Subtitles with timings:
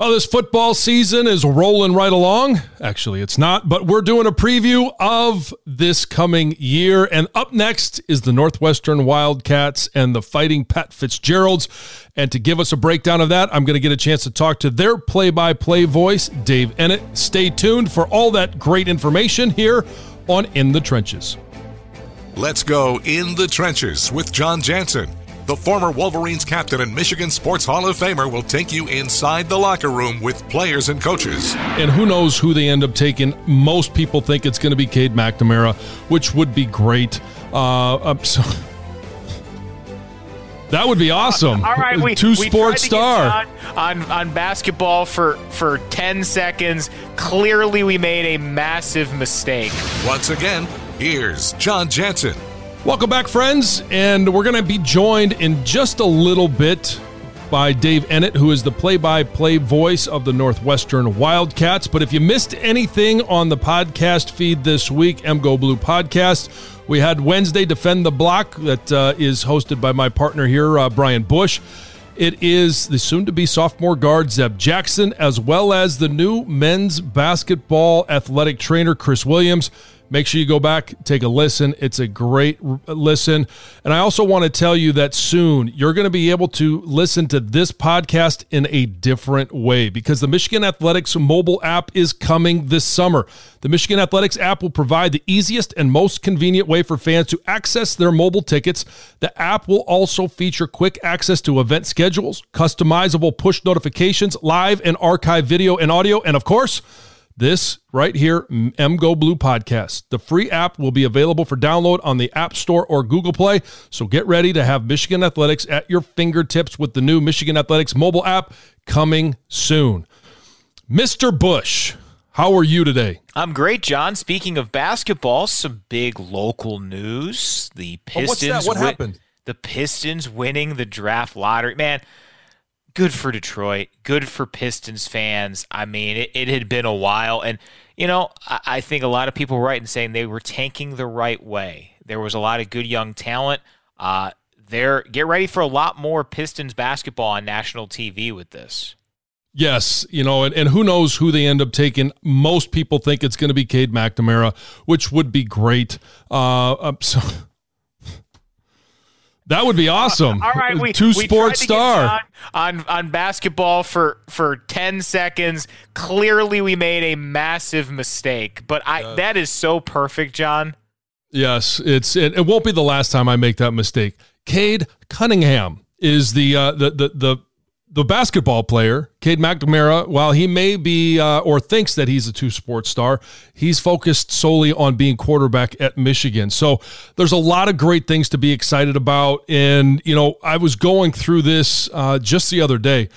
[0.00, 2.62] Well, this football season is rolling right along.
[2.80, 7.06] Actually, it's not, but we're doing a preview of this coming year.
[7.12, 11.68] And up next is the Northwestern Wildcats and the Fighting Pat Fitzgeralds.
[12.16, 14.30] And to give us a breakdown of that, I'm going to get a chance to
[14.30, 17.14] talk to their play by play voice, Dave Eanet.
[17.14, 19.84] Stay tuned for all that great information here
[20.28, 21.36] on In the Trenches.
[22.36, 25.10] Let's go in the trenches with John Jansen.
[25.50, 29.58] The former Wolverines captain and Michigan Sports Hall of Famer will take you inside the
[29.58, 31.56] locker room with players and coaches.
[31.56, 33.34] And who knows who they end up taking.
[33.48, 35.74] Most people think it's going to be Cade McNamara,
[36.08, 37.20] which would be great.
[37.52, 38.42] Uh, so
[40.68, 41.64] that would be awesome.
[41.64, 43.74] All right, we two we sports tried star.
[43.76, 46.90] on on basketball for for ten seconds.
[47.16, 49.72] Clearly, we made a massive mistake.
[50.06, 50.68] Once again,
[51.00, 52.36] here's John Jansen.
[52.82, 53.82] Welcome back, friends.
[53.90, 56.98] And we're going to be joined in just a little bit
[57.50, 61.86] by Dave Eanet, who is the play by play voice of the Northwestern Wildcats.
[61.86, 66.48] But if you missed anything on the podcast feed this week, MGO Blue Podcast,
[66.88, 70.88] we had Wednesday Defend the Block that uh, is hosted by my partner here, uh,
[70.88, 71.60] Brian Boesch.
[72.16, 76.46] It is the soon to be sophomore guard, Zeb Jackson, as well as the new
[76.46, 79.70] men's basketball athletic trainer, Chris Williams.
[80.12, 81.72] Make sure you go back, take a listen.
[81.78, 83.46] It's a great listen.
[83.84, 86.80] And I also want to tell you that soon you're going to be able to
[86.80, 92.12] listen to this podcast in a different way because the Michigan Athletics mobile app is
[92.12, 93.24] coming this summer.
[93.60, 97.40] The Michigan Athletics app will provide the easiest and most convenient way for fans to
[97.46, 98.84] access their mobile tickets.
[99.20, 104.96] The app will also feature quick access to event schedules, customizable push notifications, live and
[105.00, 106.82] archive video and audio, and of course,
[107.40, 110.04] this right here, MGO Blue Podcast.
[110.10, 113.62] The free app will be available for download on the App Store or Google Play.
[113.90, 117.96] So get ready to have Michigan Athletics at your fingertips with the new Michigan Athletics
[117.96, 118.52] mobile app
[118.86, 120.06] coming soon.
[120.90, 121.36] Mr.
[121.36, 121.96] Boesch,
[122.32, 123.20] how are you today?
[123.34, 124.14] I'm great, John.
[124.16, 127.70] Speaking of basketball, some big local news.
[127.74, 128.64] The Oh, what's Pistons.
[128.64, 128.68] that?
[128.68, 129.18] What wi- happened?
[129.46, 131.74] The Pistons winning the draft lottery.
[131.74, 132.00] Man,
[132.94, 133.88] good for Detroit.
[134.02, 135.66] Good for Pistons fans.
[135.70, 137.40] I mean, it, it had been a while.
[137.40, 137.58] And,
[137.96, 140.40] you know, I, I think a lot of people were right in saying they were
[140.40, 141.92] tanking the right way.
[142.04, 143.62] There was a lot of good young talent.
[143.98, 144.32] Uh,
[144.68, 148.94] there, get ready for a lot more Pistons basketball on national TV with this.
[149.52, 152.12] Yes, you know, and, and who knows who they end up taking.
[152.22, 154.56] Most people think it's going to be Cade McNamara,
[154.86, 155.98] which would be great.
[156.30, 157.20] Uh, um, so
[159.50, 160.40] that would be awesome.
[160.42, 162.20] All right, we two sports star.
[162.54, 165.68] On on basketball for for ten seconds.
[165.94, 170.76] Clearly, we made a massive mistake, but I that is so perfect, John.
[171.32, 174.16] Yes, it's it, it won't be the last time I make that mistake.
[174.46, 177.36] Cade Cunningham is the uh, the the the
[177.92, 182.32] the basketball player, Cade McNamara, while he may be uh, or thinks that he's a
[182.32, 183.20] two sports star,
[183.52, 186.50] he's focused solely on being quarterback at Michigan.
[186.50, 186.80] So
[187.16, 189.44] there's a lot of great things to be excited about.
[189.48, 193.08] And, you know, I was going through this uh, just the other day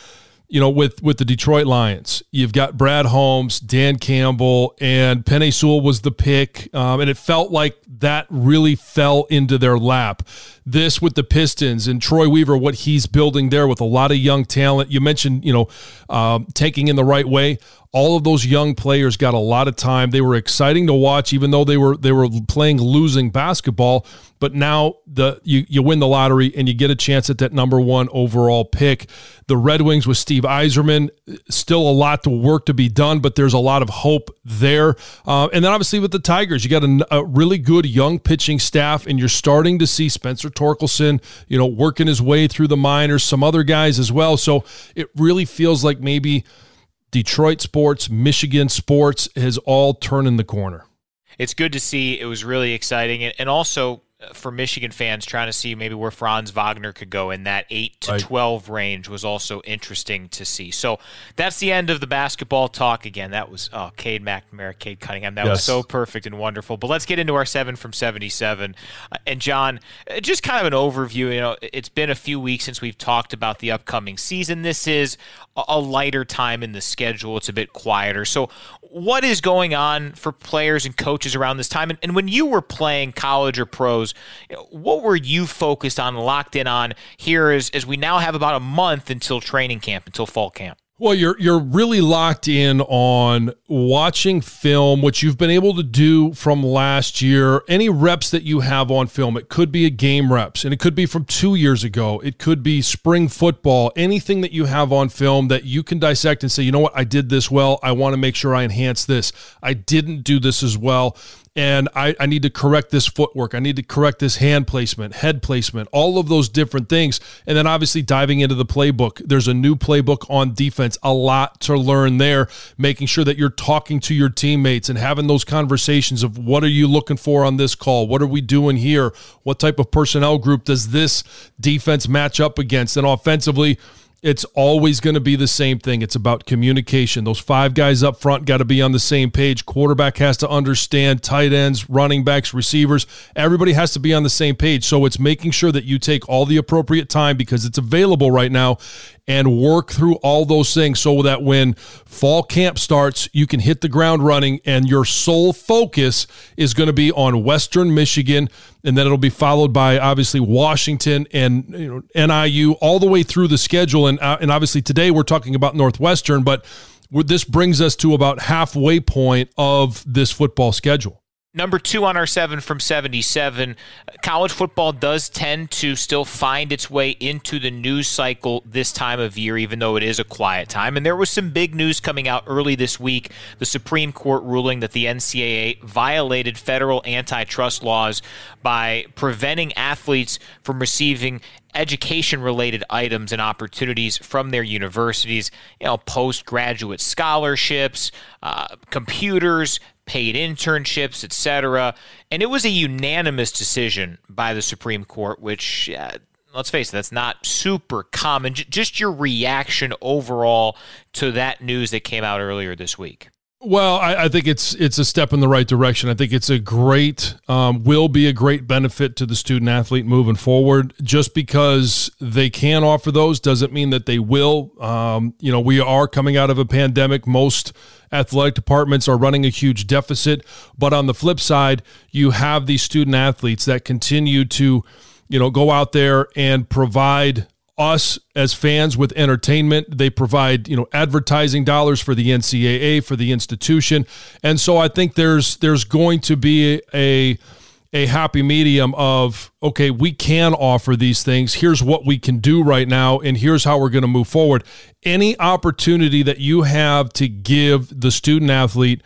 [0.53, 5.51] you know, with with the Detroit Lions, you've got Brad Holmes, Dan Campbell, and Penei
[5.51, 10.21] Sewell was the pick, um, and it felt like that really fell into their lap.
[10.65, 14.17] This with the Pistons and Troy Weaver, what he's building there with a lot of
[14.17, 14.91] young talent.
[14.91, 15.67] You mentioned, you know,
[16.09, 17.59] um, taking in the right way
[17.93, 20.09] all of those young players got a lot of time.
[20.09, 24.05] They were exciting to watch, even though they were they were playing losing basketball.
[24.39, 27.53] But now the you you win the lottery and you get a chance at that
[27.53, 29.09] number one overall pick.
[29.47, 31.09] The Red Wings with Steve Yzerman,
[31.49, 34.95] still a lot to work to be done, but there's a lot of hope there.
[35.25, 38.57] Uh, and then obviously with the Tigers, you got a, a, really good young pitching
[38.57, 42.77] staff, and you're starting to see Spencer Torkelson, you know, working his way through the
[42.77, 44.37] minors, some other guys as well.
[44.37, 44.63] So
[44.95, 46.43] it really feels like maybe
[47.11, 50.85] Detroit sports, Michigan sports has all turned in the corner.
[51.37, 52.19] It's good to see.
[52.19, 53.23] It was really exciting.
[53.23, 54.01] And also,
[54.33, 58.01] for Michigan fans trying to see maybe where Franz Wagner could go in that 8
[58.01, 58.21] to right.
[58.21, 60.71] 12 range was also interesting to see.
[60.71, 60.99] So
[61.35, 63.05] that's the end of the basketball talk.
[63.05, 65.35] Again, that was oh, Cade McNamara, Cade Cunningham.
[65.35, 65.51] That yes.
[65.51, 66.77] was so perfect and wonderful.
[66.77, 68.75] But let's get into our 7 from 77.
[69.11, 69.79] Uh, and John,
[70.09, 71.33] uh, just kind of an overview.
[71.33, 74.61] You know, it's been a few weeks since we've talked about the upcoming season.
[74.61, 75.17] This is
[75.55, 77.37] a lighter time in the schedule.
[77.37, 78.25] It's a bit quieter.
[78.25, 78.49] So
[78.93, 81.89] what is going on for players and coaches around this time?
[81.89, 84.13] And, and when you were playing college or pros,
[84.69, 88.55] what were you focused on, locked in on here as, as we now have about
[88.55, 90.77] a month until training camp, until fall camp?
[91.03, 96.31] Well, you're you're really locked in on watching film, which you've been able to do
[96.33, 97.61] from last year.
[97.67, 100.79] Any reps that you have on film, it could be a game reps, and it
[100.79, 102.21] could be from two years ago.
[102.21, 103.91] It could be spring football.
[103.97, 106.93] Anything that you have on film that you can dissect and say, you know what,
[106.95, 107.81] I did this well.
[107.83, 109.33] I want to make sure I enhance this.
[109.61, 111.17] I didn't do this as well
[111.55, 113.53] and I, I need to correct this footwork.
[113.53, 117.19] I need to correct this hand placement, head placement, all of those different things.
[117.45, 119.21] And then obviously diving into the playbook.
[119.23, 122.47] There's a new playbook on defense, a lot to learn there,
[122.77, 126.67] making sure that you're talking to your teammates and having those conversations of what are
[126.67, 128.07] you looking for on this call?
[128.07, 129.13] What are we doing here?
[129.43, 131.23] What type of personnel group does this
[131.59, 132.97] defense match up against?
[132.97, 133.77] And offensively,
[134.23, 136.01] it's always going to be the same thing.
[136.01, 137.25] It's about communication.
[137.25, 139.65] Those five guys up front got to be on the same page.
[139.65, 143.05] Quarterback has to understand, tight ends, running backs, receivers.
[143.35, 144.85] Everybody has to be on the same page.
[144.85, 148.51] So it's making sure that you take all the appropriate time because it's available right
[148.51, 148.77] now
[149.27, 153.81] and work through all those things so that when fall camp starts, you can hit
[153.81, 156.27] the ground running and your sole focus
[156.57, 158.49] is going to be on Western Michigan.
[158.83, 163.23] And then it'll be followed by obviously Washington and you know, NIU all the way
[163.23, 164.07] through the schedule.
[164.07, 166.65] And, uh, and obviously today we're talking about Northwestern, but
[167.09, 171.22] this brings us to about halfway point of this football schedule.
[171.55, 173.75] Number two on our seven from 77,
[174.23, 179.19] college football does tend to still find its way into the news cycle this time
[179.19, 180.97] of year, even though it is a quiet time.
[180.97, 184.79] And there was some big news coming out early this week the Supreme Court ruling
[184.79, 188.23] that the NCAA violated federal antitrust laws
[188.63, 191.39] by preventing athletes from receiving
[191.75, 198.11] education related items and opportunities from their universities, you know, postgraduate scholarships,
[198.41, 201.95] uh, computers, paid internships, etc.
[202.31, 206.17] And it was a unanimous decision by the Supreme Court, which, uh,
[206.53, 208.53] let's face it, that's not super common.
[208.53, 210.77] J- just your reaction overall
[211.13, 213.29] to that news that came out earlier this week.
[213.65, 216.09] Well, I, I, think it's it's a step in the right direction.
[216.09, 220.05] I think it's a great um, will be a great benefit to the student athlete
[220.05, 220.93] moving forward.
[221.01, 224.71] Just because they can offer those doesn't mean that they will.
[224.83, 227.25] Um, you know, we are coming out of a pandemic.
[227.25, 227.71] Most
[228.11, 230.45] athletic departments are running a huge deficit,
[230.77, 234.83] but on the flip side, you have these student athletes that continue to,
[235.29, 239.97] you know, go out there and provide us as fans with entertainment.
[239.97, 244.05] They provide, you know, advertising dollars for the NCAA, for the institution.
[244.43, 247.37] And so I think there's there's going to be a
[247.95, 251.55] a happy medium of okay, we can offer these things.
[251.55, 254.63] Here's what we can do right now and here's how we're going to move forward.
[255.03, 259.01] Any opportunity that you have to give the student athlete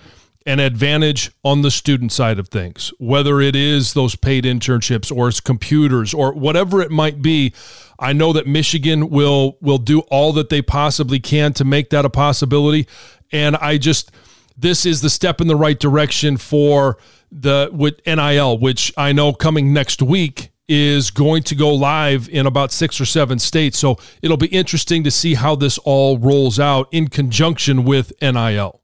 [0.47, 5.27] an advantage on the student side of things, whether it is those paid internships or
[5.27, 7.53] it's computers or whatever it might be.
[7.99, 12.05] I know that Michigan will will do all that they possibly can to make that
[12.05, 12.87] a possibility,
[13.31, 14.11] and I just
[14.57, 16.97] this is the step in the right direction for
[17.29, 22.45] the with NIL, which I know coming next week is going to go live in
[22.45, 23.77] about six or seven states.
[23.77, 28.81] So it'll be interesting to see how this all rolls out in conjunction with NIL.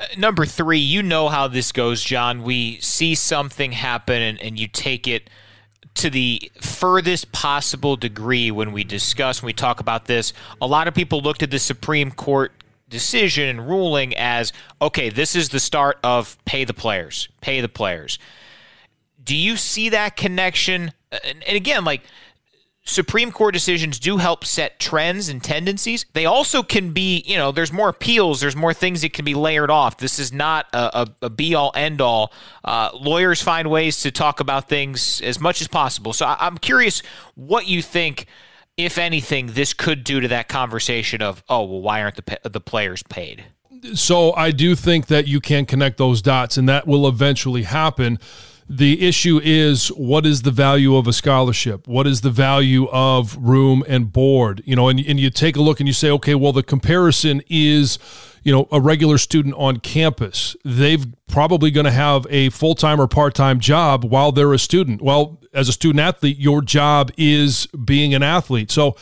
[0.00, 2.42] Uh, number three, you know how this goes, John.
[2.42, 5.28] We see something happen and, and you take it
[5.96, 10.32] to the furthest possible degree when we discuss, when we talk about this.
[10.62, 12.52] A lot of people looked at the Supreme Court
[12.88, 17.68] decision and ruling as okay, this is the start of pay the players, pay the
[17.68, 18.18] players.
[19.22, 20.92] Do you see that connection?
[21.12, 22.02] And, and again, like
[22.84, 26.06] Supreme Court decisions do help set trends and tendencies.
[26.12, 29.34] They also can be, you know, there's more appeals, there's more things that can be
[29.34, 29.98] layered off.
[29.98, 32.32] This is not a, a, a be all end all.
[32.64, 36.12] Uh, lawyers find ways to talk about things as much as possible.
[36.12, 37.02] So I, I'm curious
[37.34, 38.26] what you think,
[38.76, 42.60] if anything, this could do to that conversation of, oh, well, why aren't the, the
[42.60, 43.44] players paid?
[43.94, 48.18] So I do think that you can connect those dots, and that will eventually happen.
[48.72, 51.88] The issue is what is the value of a scholarship?
[51.88, 54.62] What is the value of room and board?
[54.64, 57.42] You know, and, and you take a look and you say, okay, well, the comparison
[57.48, 57.98] is,
[58.44, 60.54] you know, a regular student on campus.
[60.64, 64.58] They've probably going to have a full time or part time job while they're a
[64.58, 65.02] student.
[65.02, 68.70] Well, as a student athlete, your job is being an athlete.
[68.70, 68.96] So,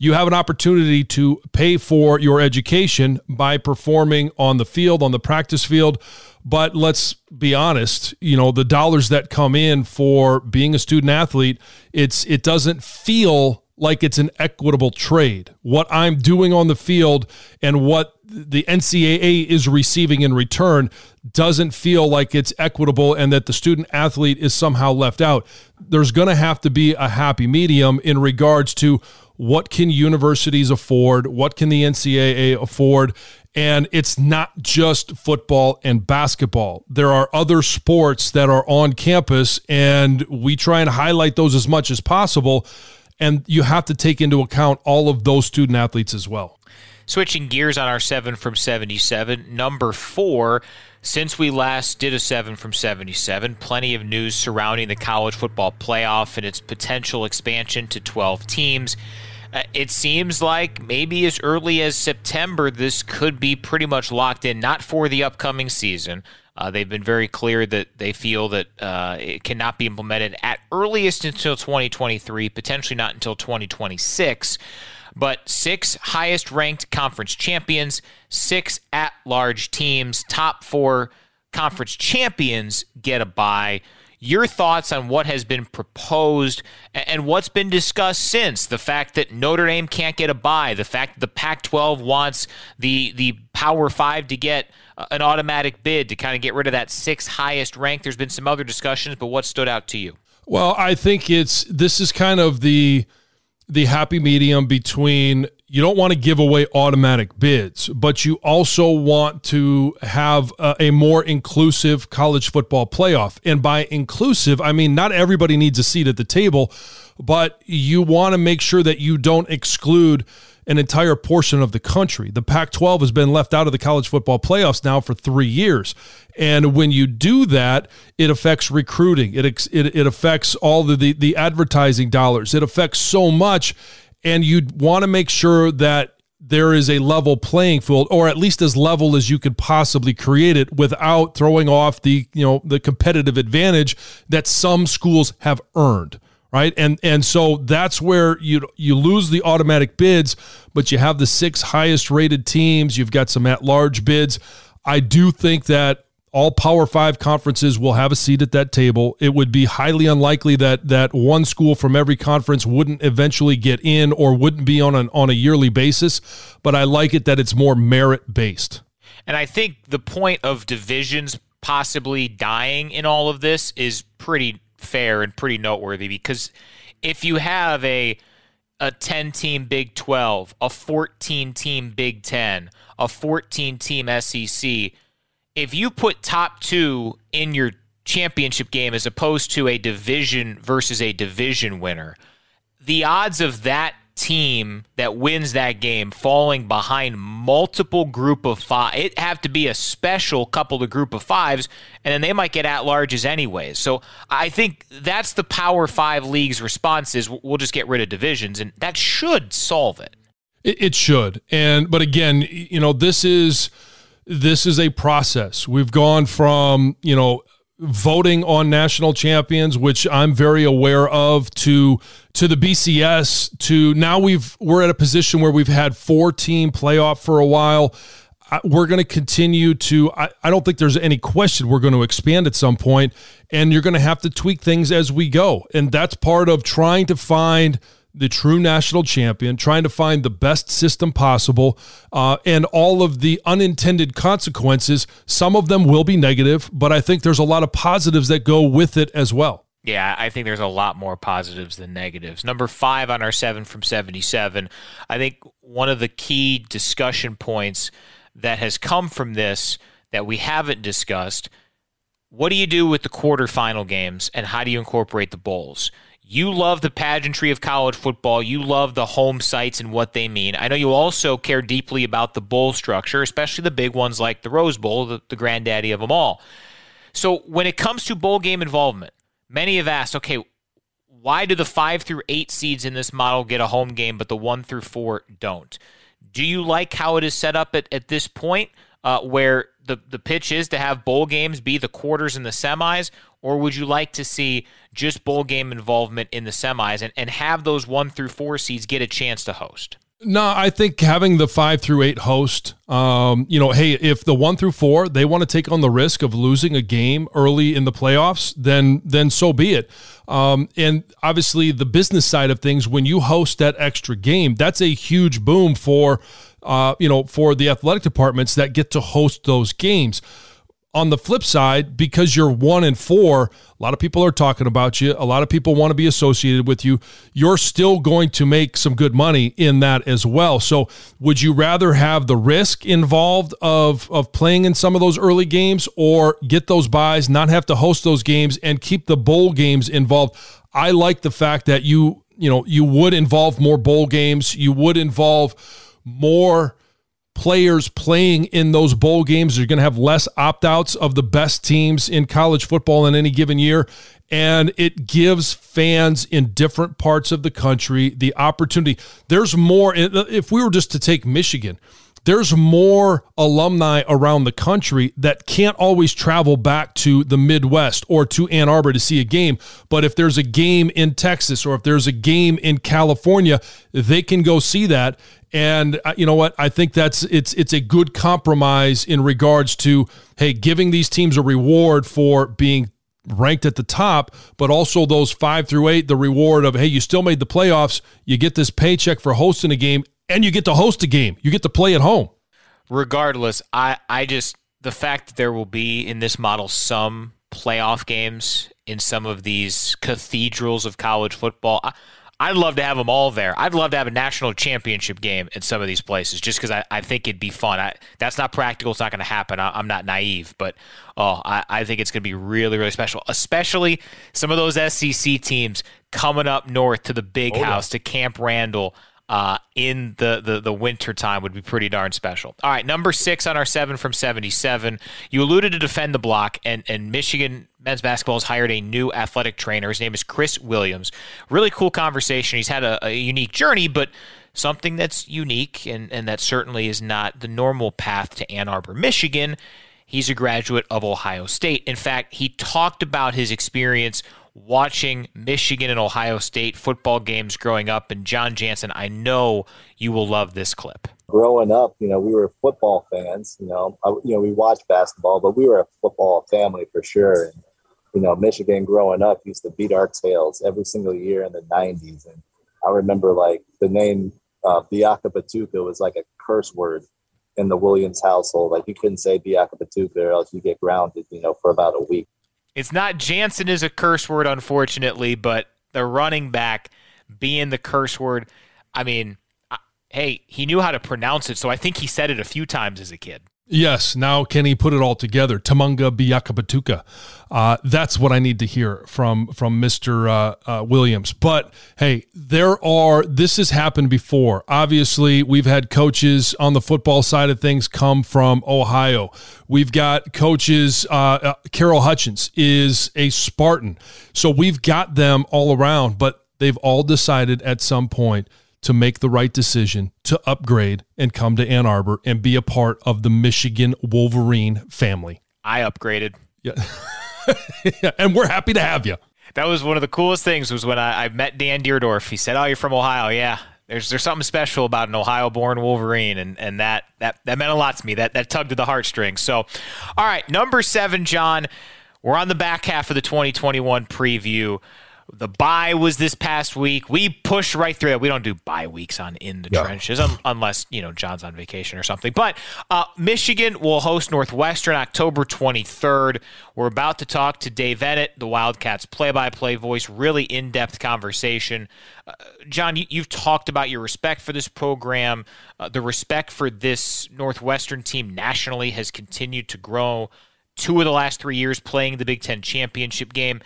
[0.00, 5.10] you have an opportunity to pay for your education by performing on the field, on
[5.10, 6.00] the practice field.
[6.44, 11.10] But let's be honest, you know, the dollars that come in for being a student
[11.10, 11.60] athlete,
[11.92, 15.54] it's it doesn't feel like it's an equitable trade.
[15.62, 17.30] What I'm doing on the field
[17.62, 20.90] and what the NCAA is receiving in return
[21.32, 25.46] doesn't feel like it's equitable and that the student athlete is somehow left out.
[25.80, 29.00] There's going to have to be a happy medium in regards to
[29.36, 31.28] what can universities afford?
[31.28, 33.14] What can the NCAA afford?
[33.54, 36.84] And it's not just football and basketball.
[36.88, 41.66] There are other sports that are on campus, and we try and highlight those as
[41.66, 42.66] much as possible.
[43.18, 46.58] And you have to take into account all of those student athletes as well.
[47.06, 50.62] Switching gears on our seven from 77, number four.
[51.00, 55.72] Since we last did a 7 from 77, plenty of news surrounding the college football
[55.72, 58.96] playoff and its potential expansion to 12 teams.
[59.52, 64.44] Uh, it seems like maybe as early as September, this could be pretty much locked
[64.44, 66.22] in, not for the upcoming season.
[66.56, 70.58] Uh, they've been very clear that they feel that uh, it cannot be implemented at
[70.72, 74.58] earliest until 2023, potentially not until 2026.
[75.14, 81.10] But six highest ranked conference champions, six at large teams, top four
[81.52, 83.80] conference champions get a bye
[84.18, 89.32] your thoughts on what has been proposed and what's been discussed since the fact that
[89.32, 92.46] Notre Dame can't get a bye, the fact that the Pac-12 wants
[92.78, 94.70] the the Power 5 to get
[95.10, 98.02] an automatic bid to kind of get rid of that sixth highest rank.
[98.02, 100.16] There's been some other discussions, but what stood out to you?
[100.46, 103.04] Well, I think it's this is kind of the
[103.68, 108.90] the happy medium between you don't want to give away automatic bids, but you also
[108.90, 113.38] want to have a, a, more inclusive college football playoff.
[113.44, 116.72] And by inclusive, I mean not everybody needs a seat at the table,
[117.20, 120.24] but you want to make sure that you don't exclude
[120.66, 122.30] an entire portion of the country.
[122.30, 125.46] The Pac 12 has been left out of the college football playoffs now for three
[125.46, 125.94] years.
[126.36, 131.12] And when you do that, it affects recruiting, it, it, it affects all the, the,
[131.12, 133.74] the advertising dollars, it affects so much
[134.24, 138.36] and you'd want to make sure that there is a level playing field or at
[138.36, 142.62] least as level as you could possibly create it without throwing off the you know
[142.64, 143.96] the competitive advantage
[144.28, 146.18] that some schools have earned
[146.52, 146.72] right?
[146.76, 150.36] And and so that's where you you lose the automatic bids
[150.74, 154.38] but you have the six highest rated teams you've got some at large bids.
[154.84, 159.16] I do think that all Power Five conferences will have a seat at that table.
[159.20, 163.80] It would be highly unlikely that that one school from every conference wouldn't eventually get
[163.82, 166.20] in or wouldn't be on an on a yearly basis.
[166.62, 168.82] But I like it that it's more merit based.
[169.26, 174.60] And I think the point of divisions possibly dying in all of this is pretty
[174.76, 176.52] fair and pretty noteworthy because
[177.02, 178.18] if you have a
[178.80, 184.92] a 10 team Big 12, a 14 team Big 10, a 14 team SEC,
[185.62, 187.72] if you put top two in your
[188.04, 192.16] championship game as opposed to a division versus a division winner,
[192.80, 198.92] the odds of that team that wins that game falling behind multiple group of five
[198.96, 201.68] it have to be a special couple of group of fives
[202.02, 203.78] and then they might get at larges anyways.
[203.78, 208.08] So i think that's the power five leagues response is we'll just get rid of
[208.08, 210.16] divisions and that should solve it.
[210.64, 211.40] It, should.
[211.52, 213.70] And but again you know this is
[214.28, 215.66] this is a process.
[215.66, 217.42] We've gone from, you know,
[217.78, 221.98] voting on national champions, which I'm very aware of, to
[222.34, 226.70] to the BCS, to now we've we're at a position where we've had four team
[226.70, 227.94] playoff for a while.
[228.64, 230.12] we're going to continue to.
[230.12, 233.14] I, I don't think there's any question we're going to expand at some point,
[233.50, 236.64] and you're going to have to tweak things as we go, and that's part of
[236.64, 237.78] trying to find
[238.18, 241.78] the true national champion, trying to find the best system possible,
[242.12, 245.06] uh, and all of the unintended consequences.
[245.26, 248.44] Some of them will be negative, but I think there's a lot of positives that
[248.44, 249.64] go with it as well.
[249.84, 252.44] Yeah, I think there's a lot more positives than negatives.
[252.44, 254.68] Number five on our seven from 77.
[255.08, 257.90] I think one of the key discussion points
[258.34, 259.78] that has come from this
[260.12, 261.48] that we haven't discussed
[262.30, 265.90] what do you do with the quarterfinal games and how do you incorporate the bowls?
[266.30, 268.42] You love the pageantry of college football.
[268.42, 270.54] You love the home sites and what they mean.
[270.58, 274.42] I know you also care deeply about the bowl structure, especially the big ones like
[274.42, 276.42] the Rose Bowl, the, the granddaddy of them all.
[277.14, 279.14] So when it comes to bowl game involvement,
[279.48, 280.44] many have asked, okay,
[281.06, 284.28] why do the five through eight seeds in this model get a home game, but
[284.28, 285.78] the one through four don't?
[286.30, 288.68] Do you like how it is set up at, at this point,
[289.04, 292.50] uh, where the, the pitch is to have bowl games be the quarters and the
[292.50, 293.10] semis,
[293.42, 297.30] or would you like to see just bowl game involvement in the semis and, and
[297.30, 299.96] have those one through four seeds get a chance to host?
[300.20, 304.34] No, I think having the five through eight host, um, you know, hey, if the
[304.34, 307.76] one through four they want to take on the risk of losing a game early
[307.76, 309.88] in the playoffs, then then so be it.
[310.26, 314.80] Um, and obviously, the business side of things, when you host that extra game, that's
[314.80, 316.18] a huge boom for,
[316.62, 320.22] uh, you know, for the athletic departments that get to host those games
[320.94, 324.66] on the flip side, because you're one and four, a lot of people are talking
[324.66, 325.14] about you.
[325.18, 326.98] A lot of people want to be associated with you.
[327.34, 330.60] You're still going to make some good money in that as well.
[330.60, 330.88] So,
[331.20, 335.44] would you rather have the risk involved of of playing in some of those early
[335.44, 339.52] games, or get those byes, not have to host those games, and keep the bowl
[339.52, 340.36] games involved?
[340.72, 344.56] I like the fact that you you know you would involve more bowl games.
[344.56, 345.54] You would involve
[346.08, 346.76] more
[347.34, 349.56] players playing in those bowl games.
[349.56, 353.14] You're going to have less opt outs of the best teams in college football in
[353.14, 353.88] any given year.
[354.30, 358.98] And it gives fans in different parts of the country the opportunity.
[359.28, 359.94] There's more.
[359.94, 361.78] If we were just to take Michigan,
[362.24, 368.26] there's more alumni around the country that can't always travel back to the Midwest or
[368.26, 369.58] to Ann Arbor to see a game.
[369.88, 373.60] But if there's a game in Texas or if there's a game in California,
[373.92, 375.18] they can go see that.
[375.52, 376.54] And uh, you know what?
[376.58, 381.36] I think that's it's it's a good compromise in regards to hey, giving these teams
[381.36, 382.90] a reward for being
[383.26, 387.00] ranked at the top, but also those five through eight, the reward of, hey, you
[387.00, 388.00] still made the playoffs.
[388.24, 391.36] You get this paycheck for hosting a game and you get to host a game.
[391.40, 392.28] You get to play at home.
[392.90, 398.06] Regardless, I, I just, the fact that there will be in this model some playoff
[398.06, 401.80] games in some of these cathedrals of college football.
[401.82, 401.92] I,
[402.40, 403.52] I'd love to have them all there.
[403.58, 406.70] I'd love to have a national championship game in some of these places just because
[406.70, 407.80] I, I think it'd be fun.
[407.80, 408.92] I, that's not practical.
[408.92, 409.58] It's not going to happen.
[409.58, 410.76] I, am not naive, but
[411.16, 414.00] oh, I, I think it's going to be really, really special, especially
[414.34, 417.98] some of those SEC teams coming up north to the big oh, house, yeah.
[417.98, 418.94] to Camp Randall
[419.28, 422.54] uh, in the, the, the winter time would be pretty darn special.
[422.62, 424.98] All right, number six on our seven from 77.
[425.30, 429.12] You alluded to defend the block, and, and Michigan men's basketball has hired a new
[429.12, 429.88] athletic trainer.
[429.88, 431.12] His name is Chris Williams.
[431.50, 432.56] Really cool conversation.
[432.56, 434.08] He's had a, a unique journey, but
[434.54, 438.94] something that's unique and, and that certainly is not the normal path to Ann Arbor,
[438.94, 439.56] Michigan.
[440.04, 441.84] He's a graduate of Ohio State.
[441.84, 444.22] In fact, he talked about his experience
[444.54, 448.10] watching Michigan and Ohio State football games growing up.
[448.10, 451.08] And John Jansen, I know you will love this clip.
[451.28, 453.56] Growing up, you know, we were football fans.
[453.60, 457.02] You know, I, you know, we watched basketball, but we were a football family for
[457.02, 457.44] sure.
[457.44, 457.62] And
[458.14, 461.60] you know, Michigan growing up used to beat our tails every single year in the
[461.70, 462.26] '90s.
[462.26, 462.42] And
[462.86, 464.32] I remember like the name
[464.64, 467.04] uh, Biakabutuka was like a curse word
[467.56, 468.72] in the Williams household.
[468.72, 472.06] Like you couldn't say Biakabutuka or else you get grounded, you know, for about a
[472.08, 472.28] week.
[472.78, 476.90] It's not Jansen is a curse word, unfortunately, but the running back
[477.40, 478.48] being the curse word.
[478.94, 479.36] I mean,
[480.10, 482.66] hey, he knew how to pronounce it, so I think he said it a few
[482.66, 483.42] times as a kid.
[483.70, 484.16] Yes.
[484.16, 485.58] Now, can he put it all together?
[485.58, 487.04] Tshimanga Biakabutuka.
[487.50, 491.34] Uh, that's what I need to hear from from Mister uh, uh, Williams.
[491.34, 493.24] But hey, there are.
[493.24, 494.64] This has happened before.
[494.68, 499.30] Obviously, we've had coaches on the football side of things come from Ohio.
[499.66, 501.06] We've got coaches.
[501.10, 503.98] Uh, uh, Carol Hutchins is a Spartan,
[504.32, 506.16] so we've got them all around.
[506.16, 508.48] But they've all decided at some point
[508.82, 512.62] to make the right decision to upgrade and come to Ann Arbor and be a
[512.62, 515.42] part of the Michigan Wolverine family.
[515.64, 516.34] I upgraded.
[516.62, 516.74] Yeah.
[518.02, 518.10] yeah.
[518.18, 519.16] And we're happy to have you.
[519.54, 522.28] That was one of the coolest things was when I, I met Dan Dierdorf.
[522.28, 526.36] He said, "Oh, you're from Ohio, yeah." There's there's something special about an Ohio-born Wolverine,
[526.36, 528.14] and, and that, that that meant a lot to me.
[528.14, 529.40] That that tugged at the heartstrings.
[529.40, 529.66] So,
[530.16, 531.66] all right, number seven, John.
[532.22, 534.80] We're on the back half of the 2021 preview.
[535.30, 537.10] The bye was this past week.
[537.10, 538.20] We push right through it.
[538.20, 541.54] We don't do bye weeks on in the trenches un- unless you know John's on
[541.54, 542.32] vacation or something.
[542.34, 542.56] But
[542.90, 546.40] uh, Michigan will host Northwestern October 23rd.
[546.74, 550.08] We're about to talk to Dave Eanet, the Wildcats play-by-play voice.
[550.08, 551.88] Really in-depth conversation.
[552.26, 552.32] Uh,
[552.68, 555.44] John, you, have talked about your respect for this program.
[555.78, 560.30] Uh, the respect for this Northwestern team nationally has continued to grow.
[560.76, 563.60] Two of the last three years playing the Big Ten championship game.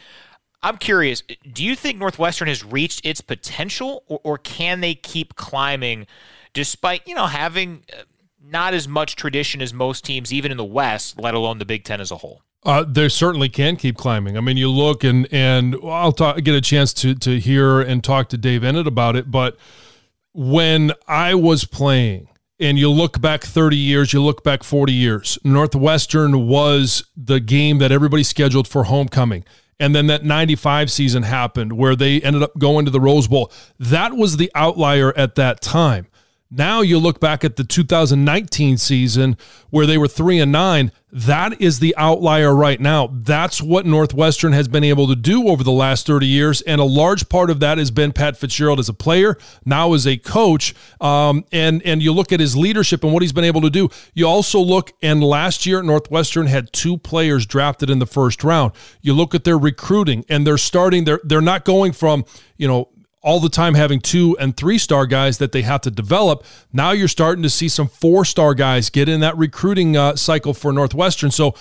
[0.62, 1.22] I'm curious,
[1.52, 6.06] do you think Northwestern has reached its potential or, or can they keep climbing
[6.52, 8.02] despite, you know, having uh,
[8.44, 11.84] not as much tradition as most teams, even in the West, let alone the Big
[11.84, 12.42] Ten as a whole?
[12.64, 14.36] Uh, they certainly can keep climbing.
[14.36, 18.04] I mean, you look and and I'll talk, get a chance to to hear and
[18.04, 19.32] talk to Dave Eanet about it.
[19.32, 19.56] But
[20.32, 22.28] when I was playing,
[22.60, 27.78] and you look back 30 years, you look back 40 years, Northwestern was the game
[27.78, 29.44] that everybody scheduled for homecoming.
[29.80, 33.50] And then that 95 season happened where they ended up going to the Rose Bowl.
[33.78, 36.06] That was the outlier at that time.
[36.54, 39.38] Now you look back at the 2019 season
[39.70, 43.08] where they were 3 and 9, that is the outlier right now.
[43.10, 46.60] That's what Northwestern has been able to do over the last 30 years.
[46.60, 50.06] And a large part of that has been Pat Fitzgerald as a player, now as
[50.06, 50.74] a coach.
[51.00, 53.88] Um, and, and you look at his leadership and what he's been able to do.
[54.12, 58.72] You also look, and last year, Northwestern had two players drafted in the first round.
[59.00, 62.26] You look at their recruiting, and they're starting, they're, they're not going from,
[62.58, 62.90] you know,
[63.22, 66.44] all the time having two and three star guys that they have to develop.
[66.72, 70.54] Now you're starting to see some four star guys get in that recruiting uh, cycle
[70.54, 71.30] for Northwestern.
[71.30, 71.54] So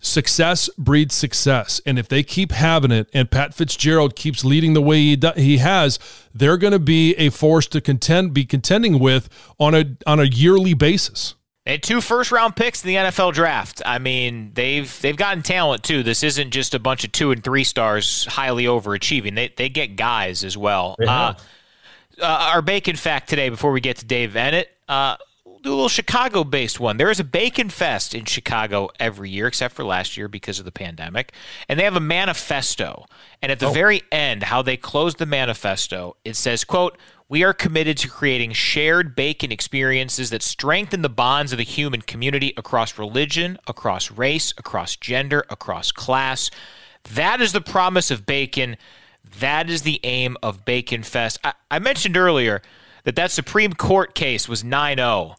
[0.00, 1.80] success breeds success.
[1.86, 5.58] And if they keep having it and Pat Fitzgerald keeps leading the way he, he
[5.58, 5.98] has,
[6.34, 10.24] they're going to be a force to contend, be contending with on a, on a
[10.24, 11.34] yearly basis.
[11.66, 13.80] And two first round picks in the NFL draft.
[13.86, 16.02] I mean, they've they've gotten talent too.
[16.02, 19.34] This isn't just a bunch of two and three stars highly overachieving.
[19.34, 20.96] They they get guys as well.
[21.00, 21.34] Uh,
[22.20, 25.16] uh, our bacon fact today, before we get to Dave Eanet, uh,
[25.64, 26.98] do a little Chicago based one.
[26.98, 30.66] There is a bacon fest in Chicago every year, except for last year because of
[30.66, 31.32] the pandemic.
[31.68, 33.06] And they have a manifesto.
[33.40, 33.72] And at the oh.
[33.72, 38.52] very end, how they close the manifesto, it says, quote, we are committed to creating
[38.52, 44.52] shared bacon experiences that strengthen the bonds of the human community across religion, across race,
[44.58, 46.50] across gender, across class.
[47.14, 48.76] That is the promise of bacon.
[49.40, 51.38] That is the aim of Bacon Fest.
[51.42, 52.60] I, I mentioned earlier
[53.04, 55.36] that that Supreme Court case was 9 0.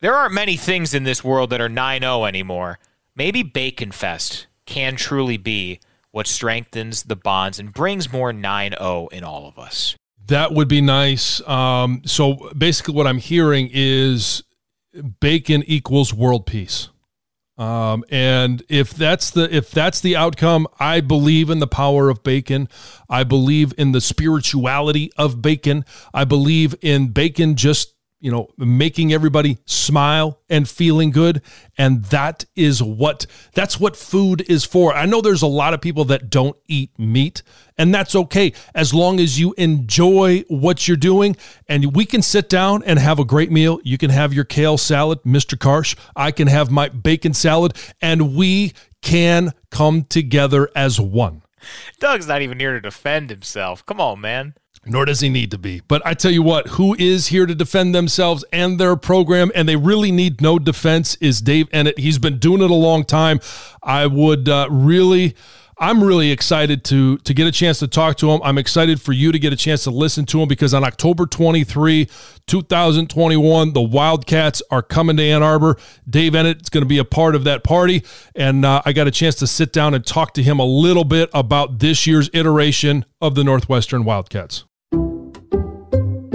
[0.00, 2.78] There aren't many things in this world that are 9 0 anymore.
[3.14, 5.78] Maybe Bacon Fest can truly be
[6.10, 9.96] what strengthens the bonds and brings more 9 0 in all of us.
[10.30, 11.46] That would be nice.
[11.46, 14.44] Um, so basically, what I'm hearing is
[15.20, 16.88] bacon equals world peace.
[17.58, 22.22] Um, and if that's the if that's the outcome, I believe in the power of
[22.22, 22.68] bacon.
[23.08, 25.84] I believe in the spirituality of bacon.
[26.14, 31.40] I believe in bacon just you know, making everybody smile and feeling good.
[31.78, 34.94] And that is what that's what food is for.
[34.94, 37.42] I know there's a lot of people that don't eat meat,
[37.78, 41.36] and that's okay as long as you enjoy what you're doing.
[41.66, 43.80] And we can sit down and have a great meal.
[43.82, 45.56] You can have your kale salad, Mr.
[45.56, 45.96] Karsch.
[46.14, 51.42] I can have my bacon salad, and we can come together as one.
[51.98, 53.84] Doug's not even here to defend himself.
[53.84, 54.54] Come on, man
[54.86, 55.82] nor does he need to be.
[55.88, 59.68] But I tell you what, who is here to defend themselves and their program, and
[59.68, 61.98] they really need no defense, is Dave Eanet.
[61.98, 63.40] He's been doing it a long time.
[63.82, 65.34] I would uh, really.
[65.82, 68.42] I'm really excited to to get a chance to talk to him.
[68.44, 71.24] I'm excited for you to get a chance to listen to him because on October
[71.24, 72.06] 23,
[72.46, 75.78] 2021, the Wildcats are coming to Ann Arbor.
[76.08, 78.04] Dave Eanet is going to be a part of that party,
[78.36, 81.04] and uh, I got a chance to sit down and talk to him a little
[81.04, 84.64] bit about this year's iteration of the Northwestern Wildcats.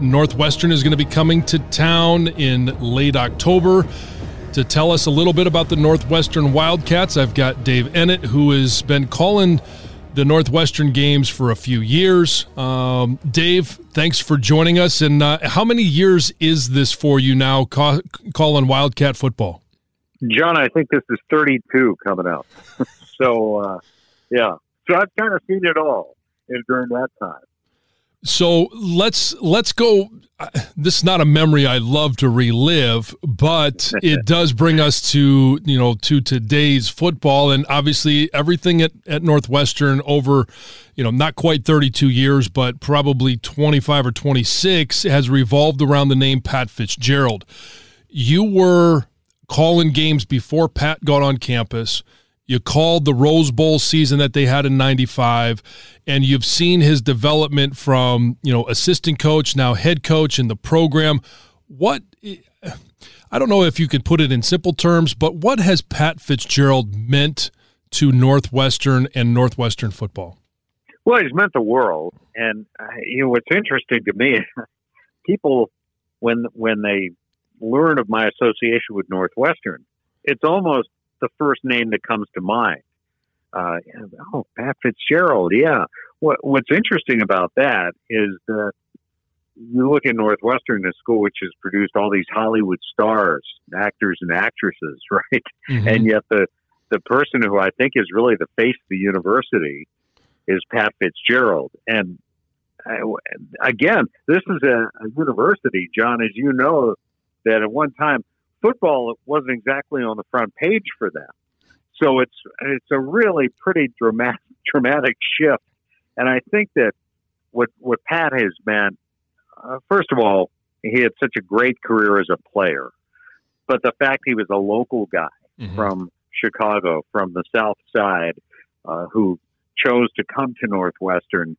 [0.00, 3.86] Northwestern is going to be coming to town in late October.
[4.54, 8.50] To tell us a little bit about the Northwestern Wildcats, I've got Dave Eanet, who
[8.50, 9.60] has been calling
[10.14, 12.46] the Northwestern games for a few years.
[12.56, 15.00] Um, Dave, thanks for joining us.
[15.00, 18.00] And uh, how many years is this for you now, ca-
[18.34, 19.62] calling Wildcat football?
[20.28, 22.46] John, I think this is 32 coming up.
[23.22, 23.78] so, uh,
[24.30, 24.56] yeah.
[24.90, 26.16] So I've kind of seen it all
[26.66, 27.42] during that time.
[28.24, 30.10] So let's let's go.
[30.76, 35.60] This is not a memory I love to relive, but it does bring us to
[35.64, 40.46] you know to today's football, and obviously everything at, at Northwestern over,
[40.94, 46.16] you know, not quite 32 years, but probably 25 or 26 has revolved around the
[46.16, 47.44] name Pat Fitzgerald.
[48.08, 49.04] You were
[49.48, 52.02] calling games before Pat got on campus.
[52.48, 55.62] You called the Rose Bowl season that they had in 95
[56.06, 60.56] and you've seen his development from, you know, assistant coach, now head coach in the
[60.56, 61.20] program.
[61.66, 62.02] What
[63.30, 66.18] I don't know if you could put it in simple terms, but what has Pat
[66.18, 67.50] Fitzgerald meant
[67.90, 70.38] to Northwestern and Northwestern football?
[71.04, 74.38] Well, he's meant the world, and uh, you know what's interesting to me,
[75.26, 75.70] people
[76.20, 77.10] when when they
[77.60, 79.84] learn of my association with Northwestern,
[80.24, 80.88] it's almost
[81.20, 82.82] the first name that comes to mind.
[83.52, 83.76] Uh,
[84.34, 85.84] oh, Pat Fitzgerald, yeah.
[86.20, 88.72] What, what's interesting about that is that
[89.56, 93.42] you look at Northwestern, a school which has produced all these Hollywood stars,
[93.76, 95.44] actors and actresses, right?
[95.70, 95.88] Mm-hmm.
[95.88, 96.46] And yet the
[96.90, 99.86] the person who I think is really the face of the university
[100.46, 101.70] is Pat Fitzgerald.
[101.86, 102.18] And
[102.86, 103.00] I,
[103.62, 106.94] again, this is a, a university, John, as you know,
[107.44, 108.24] that at one time
[108.60, 111.28] football wasn't exactly on the front page for them.
[112.02, 114.40] So it's it's a really pretty dramatic
[114.72, 115.64] dramatic shift,
[116.16, 116.92] and I think that
[117.50, 118.98] what what Pat has meant,
[119.62, 120.50] uh, first of all,
[120.82, 122.90] he had such a great career as a player,
[123.66, 125.74] but the fact he was a local guy mm-hmm.
[125.74, 128.38] from Chicago, from the South Side,
[128.84, 129.40] uh, who
[129.76, 131.56] chose to come to Northwestern,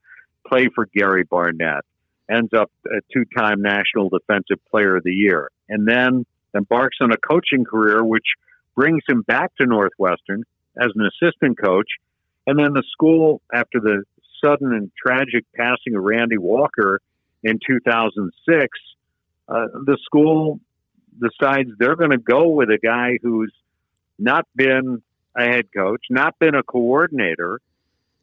[0.48, 1.84] play for Gary Barnett,
[2.30, 7.18] ends up a two-time National Defensive Player of the Year, and then embarks on a
[7.18, 8.26] coaching career which
[8.76, 10.44] brings him back to Northwestern
[10.80, 11.88] as an assistant coach.
[12.48, 14.04] And then the school, after the
[14.44, 17.02] sudden and tragic passing of Randy Walker
[17.44, 18.68] in 2006,
[19.48, 20.60] uh, the school
[21.20, 23.54] decides they're going to go with a guy who's
[24.18, 25.02] not been
[25.36, 27.60] a head coach, not been a coordinator,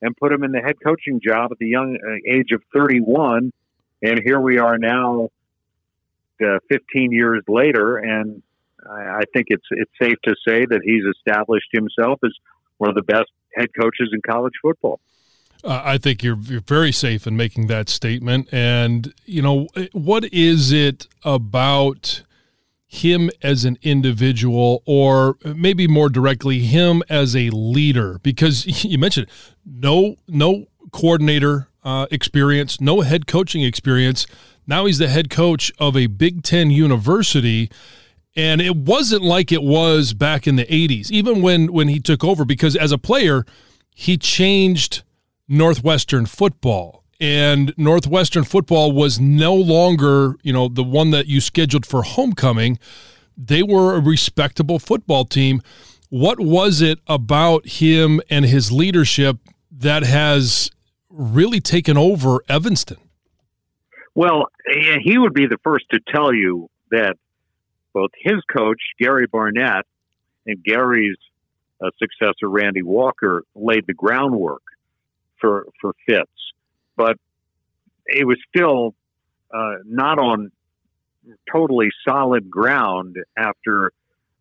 [0.03, 3.53] and put him in the head coaching job at the young uh, age of 31.
[4.03, 5.31] And here we are now,
[6.40, 8.42] uh, 15 years later, and
[8.88, 12.33] I, think it's it's safe to say that he's established himself as
[12.79, 15.01] one of the best head coaches in college football.
[15.64, 18.49] Uh, I think you're you're very safe in making that statement.
[18.53, 22.22] And you know, what is it about
[22.87, 28.20] him as an individual, or maybe more directly, him as a leader?
[28.22, 29.29] Because you mentioned
[29.64, 34.27] no no coordinator uh, experience, no head coaching experience.
[34.66, 37.70] Now he's the head coach of a Big Ten university
[38.37, 42.22] and it wasn't like it was back in the 80s even when when he took
[42.22, 43.44] over because as a player
[43.94, 45.03] he changed
[45.49, 51.87] northwestern football and northwestern football was no longer you know the one that you scheduled
[51.87, 52.79] for homecoming
[53.37, 55.62] they were a respectable football team
[56.11, 59.38] what was it about him and his leadership
[59.70, 60.70] that has
[61.17, 62.99] really taken over evanston
[64.15, 64.47] well
[65.03, 67.17] he would be the first to tell you that
[67.97, 69.87] both his coach, Gary Barnett,
[70.47, 71.17] and Gary's
[71.81, 74.61] uh, successor, Randy Walker, laid the groundwork
[75.41, 76.31] for, for Fitz.
[76.95, 77.17] But
[78.05, 78.95] it was still
[79.51, 80.53] uh, not on
[81.51, 83.93] totally solid ground after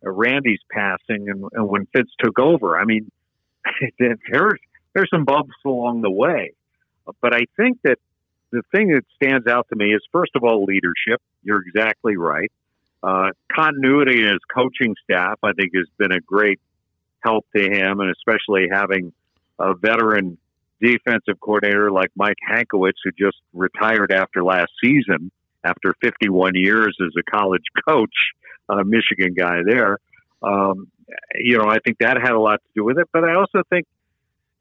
[0.05, 2.77] uh, Randy's passing and, and, when Fitz took over.
[2.77, 3.09] I mean,
[3.99, 4.59] there's,
[4.93, 6.51] there's some bumps along the way.
[7.21, 7.97] But I think that
[8.51, 11.21] the thing that stands out to me is, first of all, leadership.
[11.43, 12.51] You're exactly right.
[13.03, 16.59] Uh, continuity in his coaching staff, I think, has been a great
[17.19, 19.13] help to him, and especially having
[19.59, 20.37] a veteran
[20.81, 25.31] defensive coordinator like Mike Hankwitz, who just retired after last season
[25.63, 28.13] after 51 years as a college coach,
[28.69, 29.97] a Michigan guy there.
[30.41, 30.87] Um,
[31.35, 33.61] you know, I think that had a lot to do with it, but I also
[33.69, 33.85] think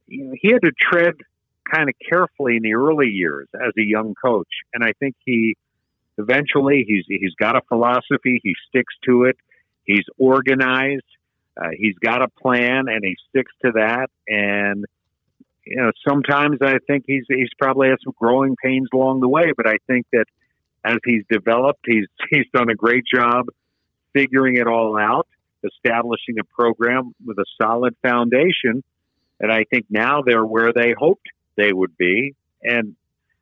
[0.06, 1.14] you know, he had to tread
[1.70, 5.56] kind of carefully in the early years as a young coach, and I think he
[6.18, 9.36] eventually he's he's got a philosophy he sticks to it
[9.82, 11.02] he's organized
[11.60, 14.84] uh, he's got a plan and he sticks to that and
[15.66, 19.50] you know sometimes i think he's he's probably had some growing pains along the way
[19.56, 20.26] but i think that
[20.84, 23.46] as he's developed, he's he's done a great job
[24.12, 25.26] figuring it all out,
[25.64, 28.84] establishing a program with a solid foundation.
[29.40, 32.34] And I think now they're where they hoped they would be.
[32.62, 32.96] And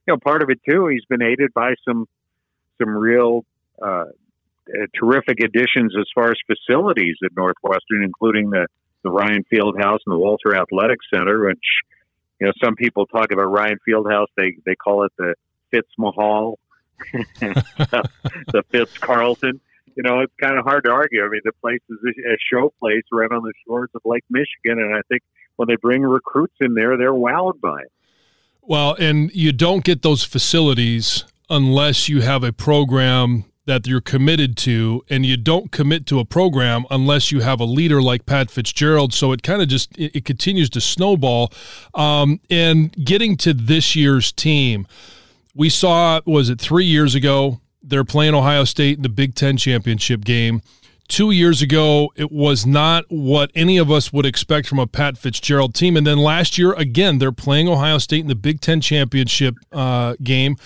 [0.06, 2.06] you know, part of it too, he's been aided by some
[2.78, 3.44] some real
[3.80, 4.04] uh,
[4.68, 8.66] uh, terrific additions as far as facilities at Northwestern, including the
[9.02, 11.64] the Ryan Fieldhouse and the Walter Athletic Center, which
[12.40, 14.28] you know some people talk about Ryan Fieldhouse.
[14.36, 15.34] They they call it the
[15.70, 16.58] Fitz Mahal,
[17.12, 19.60] the Fitz Carlton.
[19.96, 21.22] You know, it's kind of hard to argue.
[21.22, 24.78] I mean, the place is a show place right on the shores of Lake Michigan,
[24.82, 25.22] and I think
[25.56, 27.92] when they bring recruits in there, they're wowed by it.
[28.62, 34.56] Well, and you don't get those facilities unless you have a program that you're committed
[34.56, 38.50] to and you don't commit to a program unless you have a leader like pat
[38.50, 39.12] fitzgerald.
[39.12, 41.52] So it kind of just it, it, continues to snowball.
[41.94, 44.86] Um, and getting to this year's team
[45.54, 49.56] we saw was it three years ago they're playing ohio state in the big ten
[49.56, 50.62] championship game
[51.08, 55.18] two years ago it was not what any of us would expect from a pat
[55.18, 58.80] fitzgerald team and then last year again they're playing ohio state in the big ten
[58.80, 60.56] championship uh, game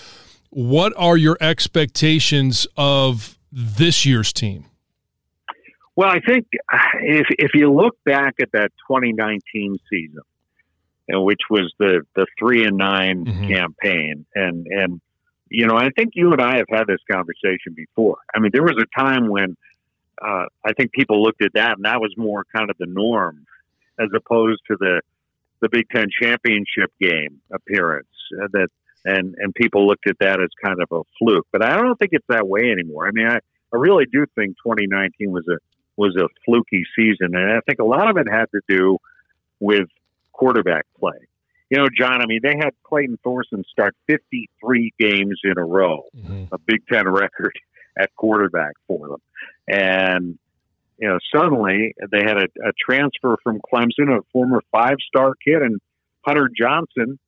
[0.49, 4.65] what are your expectations of this year's team?
[5.95, 6.47] Well, I think
[7.01, 10.21] if if you look back at that 2019 season,
[11.09, 13.47] which was the the three and 9 mm-hmm.
[13.47, 15.01] campaign, and and
[15.49, 18.17] you know, I think you and I have had this conversation before.
[18.35, 19.55] I mean, there was a time when
[20.21, 23.45] uh, I think people looked at that, and that was more kind of the norm,
[23.99, 25.01] as opposed to the
[25.61, 28.07] the Big Ten championship game appearance
[28.41, 28.67] uh, that
[29.05, 31.47] and and people looked at that as kind of a fluke.
[31.51, 33.07] But I don't think it's that way anymore.
[33.07, 33.37] I mean, I,
[33.73, 35.57] I really do think 2019 was a
[35.95, 38.97] was a fluky season, and I think a lot of it had to do
[39.59, 39.87] with
[40.31, 41.17] quarterback play.
[41.69, 46.03] You know, John, I mean, they had Clayton Thorson start 53 games in a row,
[46.15, 46.45] mm-hmm.
[46.53, 47.51] a Big Ten record
[47.99, 49.21] at quarterback for them.
[49.67, 50.39] And,
[50.97, 55.61] you know, suddenly they had a, a transfer from Clemson, a former five star kid,
[55.61, 55.79] and
[56.25, 57.19] Hunter Johnson,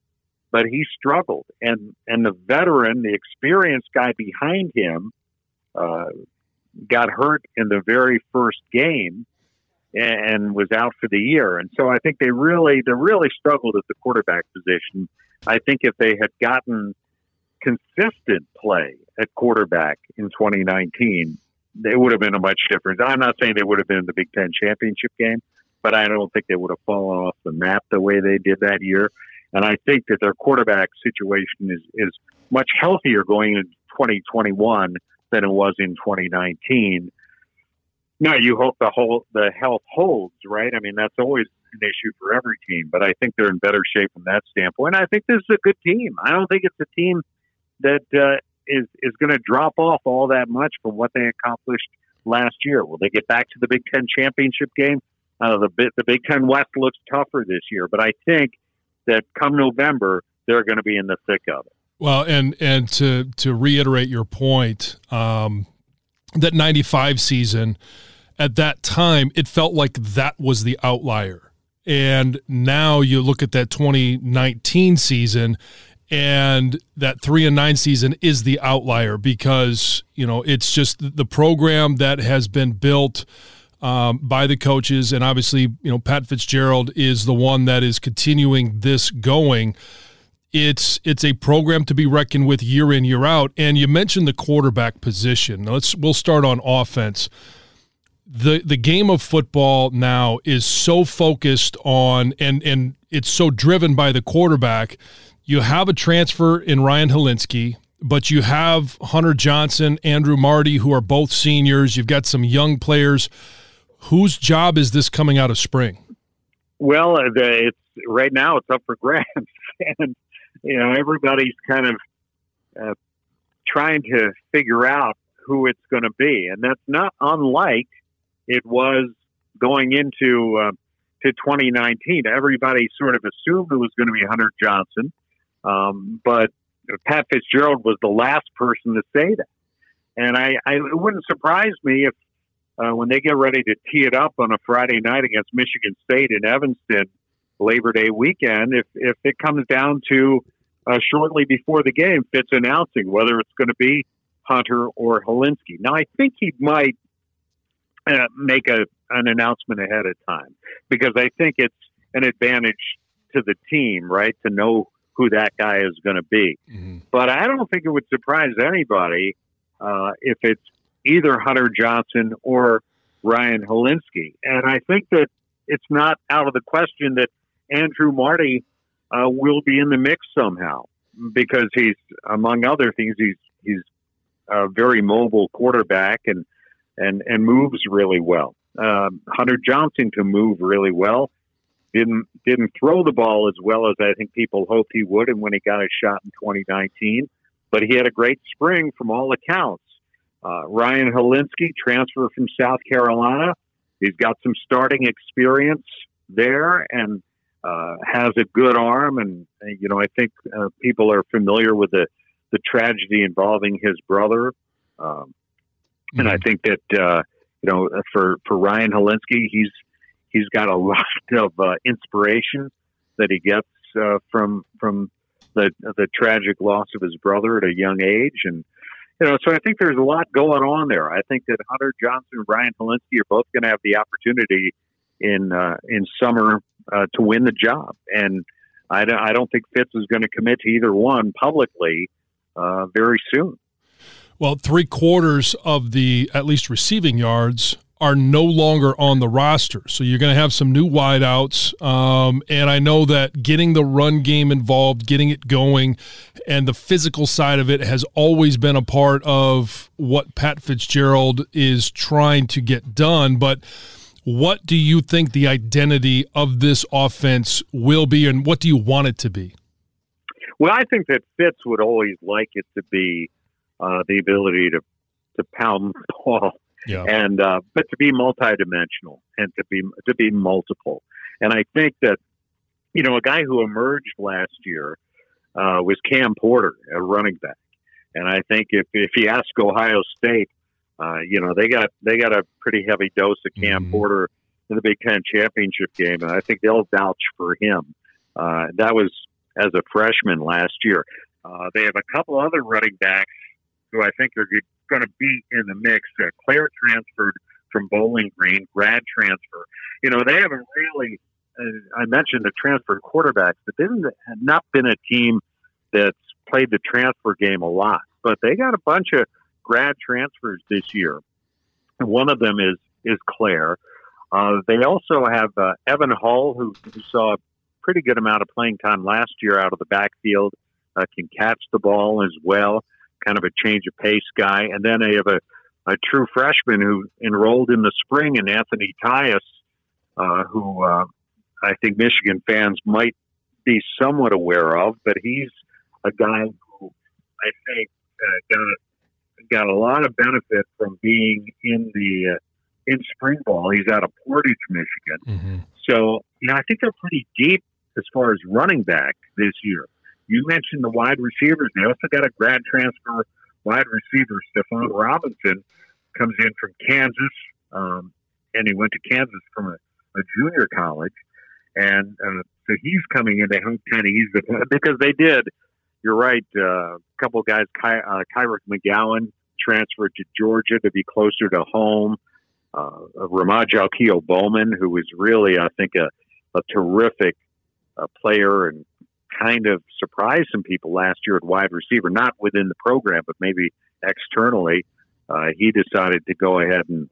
[0.52, 1.46] but he struggled.
[1.62, 5.12] And and the veteran, the experienced guy behind him,
[5.76, 6.06] uh,
[6.88, 9.26] got hurt in the very first game
[9.94, 11.58] and was out for the year.
[11.58, 15.10] And so I think they really they really struggled at the quarterback position.
[15.48, 16.94] I think if they had gotten
[17.62, 21.38] consistent play at quarterback in 2019,
[21.76, 23.02] they would have been a much different.
[23.02, 25.42] I'm not saying they would have been in the Big Ten championship game,
[25.82, 28.60] but I don't think they would have fallen off the map the way they did
[28.62, 29.12] that year.
[29.54, 32.12] And I think that their quarterback situation is, is
[32.52, 34.96] much healthier going into 2021
[35.32, 37.12] than it was in 2019.
[38.20, 40.74] Now, you hope the whole the health holds, right?
[40.76, 43.82] I mean, that's always an issue for every team, but I think they're in better
[43.96, 44.96] shape from that standpoint.
[44.96, 46.16] I think this is a good team.
[46.24, 47.22] I don't think it's a team
[47.82, 48.38] that uh,
[48.68, 51.90] is is going to drop off all that much from what they accomplished
[52.26, 52.86] last year.
[52.86, 55.02] Will they get back to the Big Ten championship game?
[55.42, 58.52] Uh, the the Big Ten West looks tougher this year, but I think
[59.08, 61.74] that come November they're going to be in the thick of it.
[62.00, 65.68] Well, and and to to reiterate your point, um,
[66.36, 67.78] that '95 season,
[68.38, 71.52] at that time, it felt like that was the outlier,
[71.86, 75.58] and now you look at that 2019 season,
[76.12, 81.26] and that three and nine season is the outlier because you know it's just the
[81.26, 83.26] program that has been built
[83.82, 88.00] um, by the coaches, and obviously, you know, Pat Fitzgerald is the one that is
[88.00, 89.76] continuing this going.
[90.52, 93.52] It's it's a program to be reckoned with year in year out.
[93.56, 95.64] And you mentioned the quarterback position.
[95.64, 97.30] let's we'll start on offense.
[98.26, 103.96] The the game of football now is so focused on and and it's so driven
[103.96, 104.98] by the quarterback.
[105.50, 110.94] You have a transfer in Ryan Hilinski, but you have Hunter Johnson, Andrew Marty, who
[110.94, 111.98] are both seniors.
[111.98, 113.30] You've got some young players
[114.04, 115.98] Whose job is this coming out of spring?
[116.80, 119.26] Well, uh, it's right now it's up for grabs,
[120.00, 120.16] and
[120.64, 121.96] you know everybody's kind of
[122.82, 122.94] uh,
[123.68, 127.90] trying to figure out who it's going to be, and that's not unlike
[128.48, 129.10] it was
[129.60, 130.72] going into uh,
[131.24, 132.24] to 2019.
[132.26, 135.12] Everybody sort of assumed it was going to be Hunter Johnson,
[135.64, 136.52] um, but
[137.06, 139.48] Pat Fitzgerald was the last person to say that,
[140.18, 142.16] and I, I it wouldn't surprise me if
[142.78, 145.96] uh, when they get ready to tee it up on a Friday night against Michigan
[146.10, 147.10] State in Evanston,
[147.60, 150.44] Labor Day weekend, if if it comes down to
[150.88, 154.06] uh, shortly before the game, Fitz announcing whether it's going to be
[154.44, 155.80] Hunter or Hilinski.
[155.80, 156.98] Now, I think he might
[158.08, 160.56] uh, make a an announcement ahead of time
[160.90, 161.74] because I think it's
[162.14, 162.98] an advantage
[163.36, 164.90] to the team, right, to know
[165.20, 166.58] who that guy is going to be.
[166.72, 167.00] Mm-hmm.
[167.12, 169.36] But I don't think it would surprise anybody
[169.82, 170.62] uh, if it's
[171.06, 172.82] either Hunter Johnson or
[173.22, 174.36] Ryan Hilinski.
[174.46, 175.28] And I think that
[175.68, 177.28] it's not out of the question that
[177.70, 178.64] Andrew Marty
[179.12, 180.86] uh, will be in the mix somehow
[181.34, 181.96] because he's,
[182.28, 183.82] among other things, he's he's
[184.50, 186.46] a very mobile quarterback and
[186.98, 188.56] and and moves really well.
[188.78, 191.30] Um, Hunter Johnson can move really well.
[191.94, 195.42] Didn't didn't throw the ball as well as I think people hoped he would, and
[195.42, 197.28] when he got his shot in 2019,
[197.72, 199.84] but he had a great spring from all accounts.
[200.44, 203.54] Uh, Ryan Hilinski, transfer from South Carolina,
[204.00, 205.86] he's got some starting experience
[206.30, 207.22] there and
[207.64, 209.18] uh, has a good arm.
[209.18, 212.08] And you know, I think uh, people are familiar with the
[212.52, 214.54] the tragedy involving his brother.
[214.98, 215.34] Um,
[216.18, 216.44] and I mm-hmm.
[216.44, 217.22] think that uh,
[217.62, 219.72] you know, for for Ryan Hilinski, he's
[220.32, 222.72] he's got a lot of uh, inspiration
[223.18, 223.68] that he gets
[224.00, 225.12] uh, from from
[225.56, 228.64] the the tragic loss of his brother at a young age, and
[229.20, 231.12] you know, so I think there's a lot going on there.
[231.12, 234.74] I think that Hunter Johnson and Ryan Hilinski are both going to have the opportunity
[235.20, 236.62] in uh, in summer
[236.92, 238.46] uh, to win the job, and
[238.90, 242.10] I don't, I don't think Fitz is going to commit to either one publicly
[242.56, 243.58] uh, very soon.
[244.40, 249.82] Well, three quarters of the at least receiving yards are no longer on the roster.
[249.88, 251.80] So you're going to have some new wideouts.
[251.82, 255.98] Um, and I know that getting the run game involved, getting it going,
[256.48, 261.46] and the physical side of it has always been a part of what Pat Fitzgerald
[261.52, 263.38] is trying to get done.
[263.38, 263.60] But
[264.24, 268.78] what do you think the identity of this offense will be, and what do you
[268.78, 269.56] want it to be?
[270.58, 273.30] Well, I think that Fitz would always like it to be
[273.80, 274.82] uh, the ability to
[275.38, 276.52] to pound the ball,
[276.88, 277.04] yeah.
[277.08, 281.04] and uh, but to be multidimensional and to be to be multiple.
[281.42, 282.18] And I think that
[282.94, 284.98] you know a guy who emerged last year
[285.56, 287.58] uh, was Cam Porter, a running back.
[288.16, 290.50] And I think if if you ask Ohio State,
[291.00, 293.92] uh, you know they got they got a pretty heavy dose of Cam mm-hmm.
[293.92, 294.30] Porter
[294.70, 297.94] in the Big Ten championship game, and I think they'll vouch for him.
[298.36, 299.12] Uh, that was
[299.58, 301.06] as a freshman last year.
[301.44, 303.32] Uh, they have a couple other running backs
[303.92, 304.48] who I think are
[304.90, 306.08] going to be in the mix.
[306.20, 307.34] Uh, Clair transferred
[307.72, 309.66] from Bowling Green, grad transfer.
[310.04, 311.20] You know, they haven't really.
[311.60, 313.90] Uh, I mentioned the transfer quarterbacks, but they've
[314.42, 315.40] not been a team
[315.92, 316.18] that's
[316.50, 318.02] played the transfer game a lot.
[318.24, 319.26] But they got a bunch of
[319.64, 321.20] grad transfers this year.
[322.00, 323.78] And one of them is is Clair.
[324.32, 327.38] Uh, they also have uh, Evan Hull, who, who, saw a
[327.82, 330.54] pretty good amount of playing time last year out of the backfield,
[330.96, 332.84] uh, can catch the ball as well
[333.26, 334.64] kind of a change of pace guy.
[334.72, 335.40] And then they have a,
[335.92, 339.40] a true freshman who enrolled in the spring in Anthony Tyus,
[340.18, 341.06] uh, who uh,
[341.64, 343.16] I think Michigan fans might
[343.66, 345.50] be somewhat aware of, but he's
[346.06, 346.44] a guy
[346.80, 346.92] who
[347.44, 347.90] I think
[348.22, 352.38] uh, got, got a lot of benefit from being in the uh,
[352.88, 353.72] in spring ball.
[353.72, 355.20] He's out of Portage, Michigan.
[355.28, 355.58] Mm-hmm.
[355.90, 357.64] So, you know, I think they're pretty deep
[357.98, 359.86] as far as running back this year.
[360.30, 361.72] You mentioned the wide receivers.
[361.76, 363.26] They also got a grad transfer
[363.64, 365.64] wide receiver, Stephon Robinson,
[366.18, 367.36] comes in from Kansas,
[367.72, 368.14] um,
[368.54, 369.74] and he went to Kansas from a,
[370.20, 371.14] a junior college,
[371.76, 374.06] and uh, so he's coming into home ten.
[374.06, 375.48] He's the, because they did.
[376.04, 376.46] You're right.
[376.56, 381.50] Uh, a couple of guys, Ky, uh, Kyric McGowan transferred to Georgia to be closer
[381.52, 382.16] to home.
[382.74, 386.08] Uh, Ramaud Chiaokhiao-Bowman, who was really, I think, a,
[386.58, 387.36] a terrific
[387.98, 388.86] uh, player and
[389.40, 393.36] kind of surprised some people last year at wide receiver, not within the program, but
[393.40, 393.74] maybe
[394.04, 394.86] externally.
[395.30, 397.10] Uh, he decided to go ahead and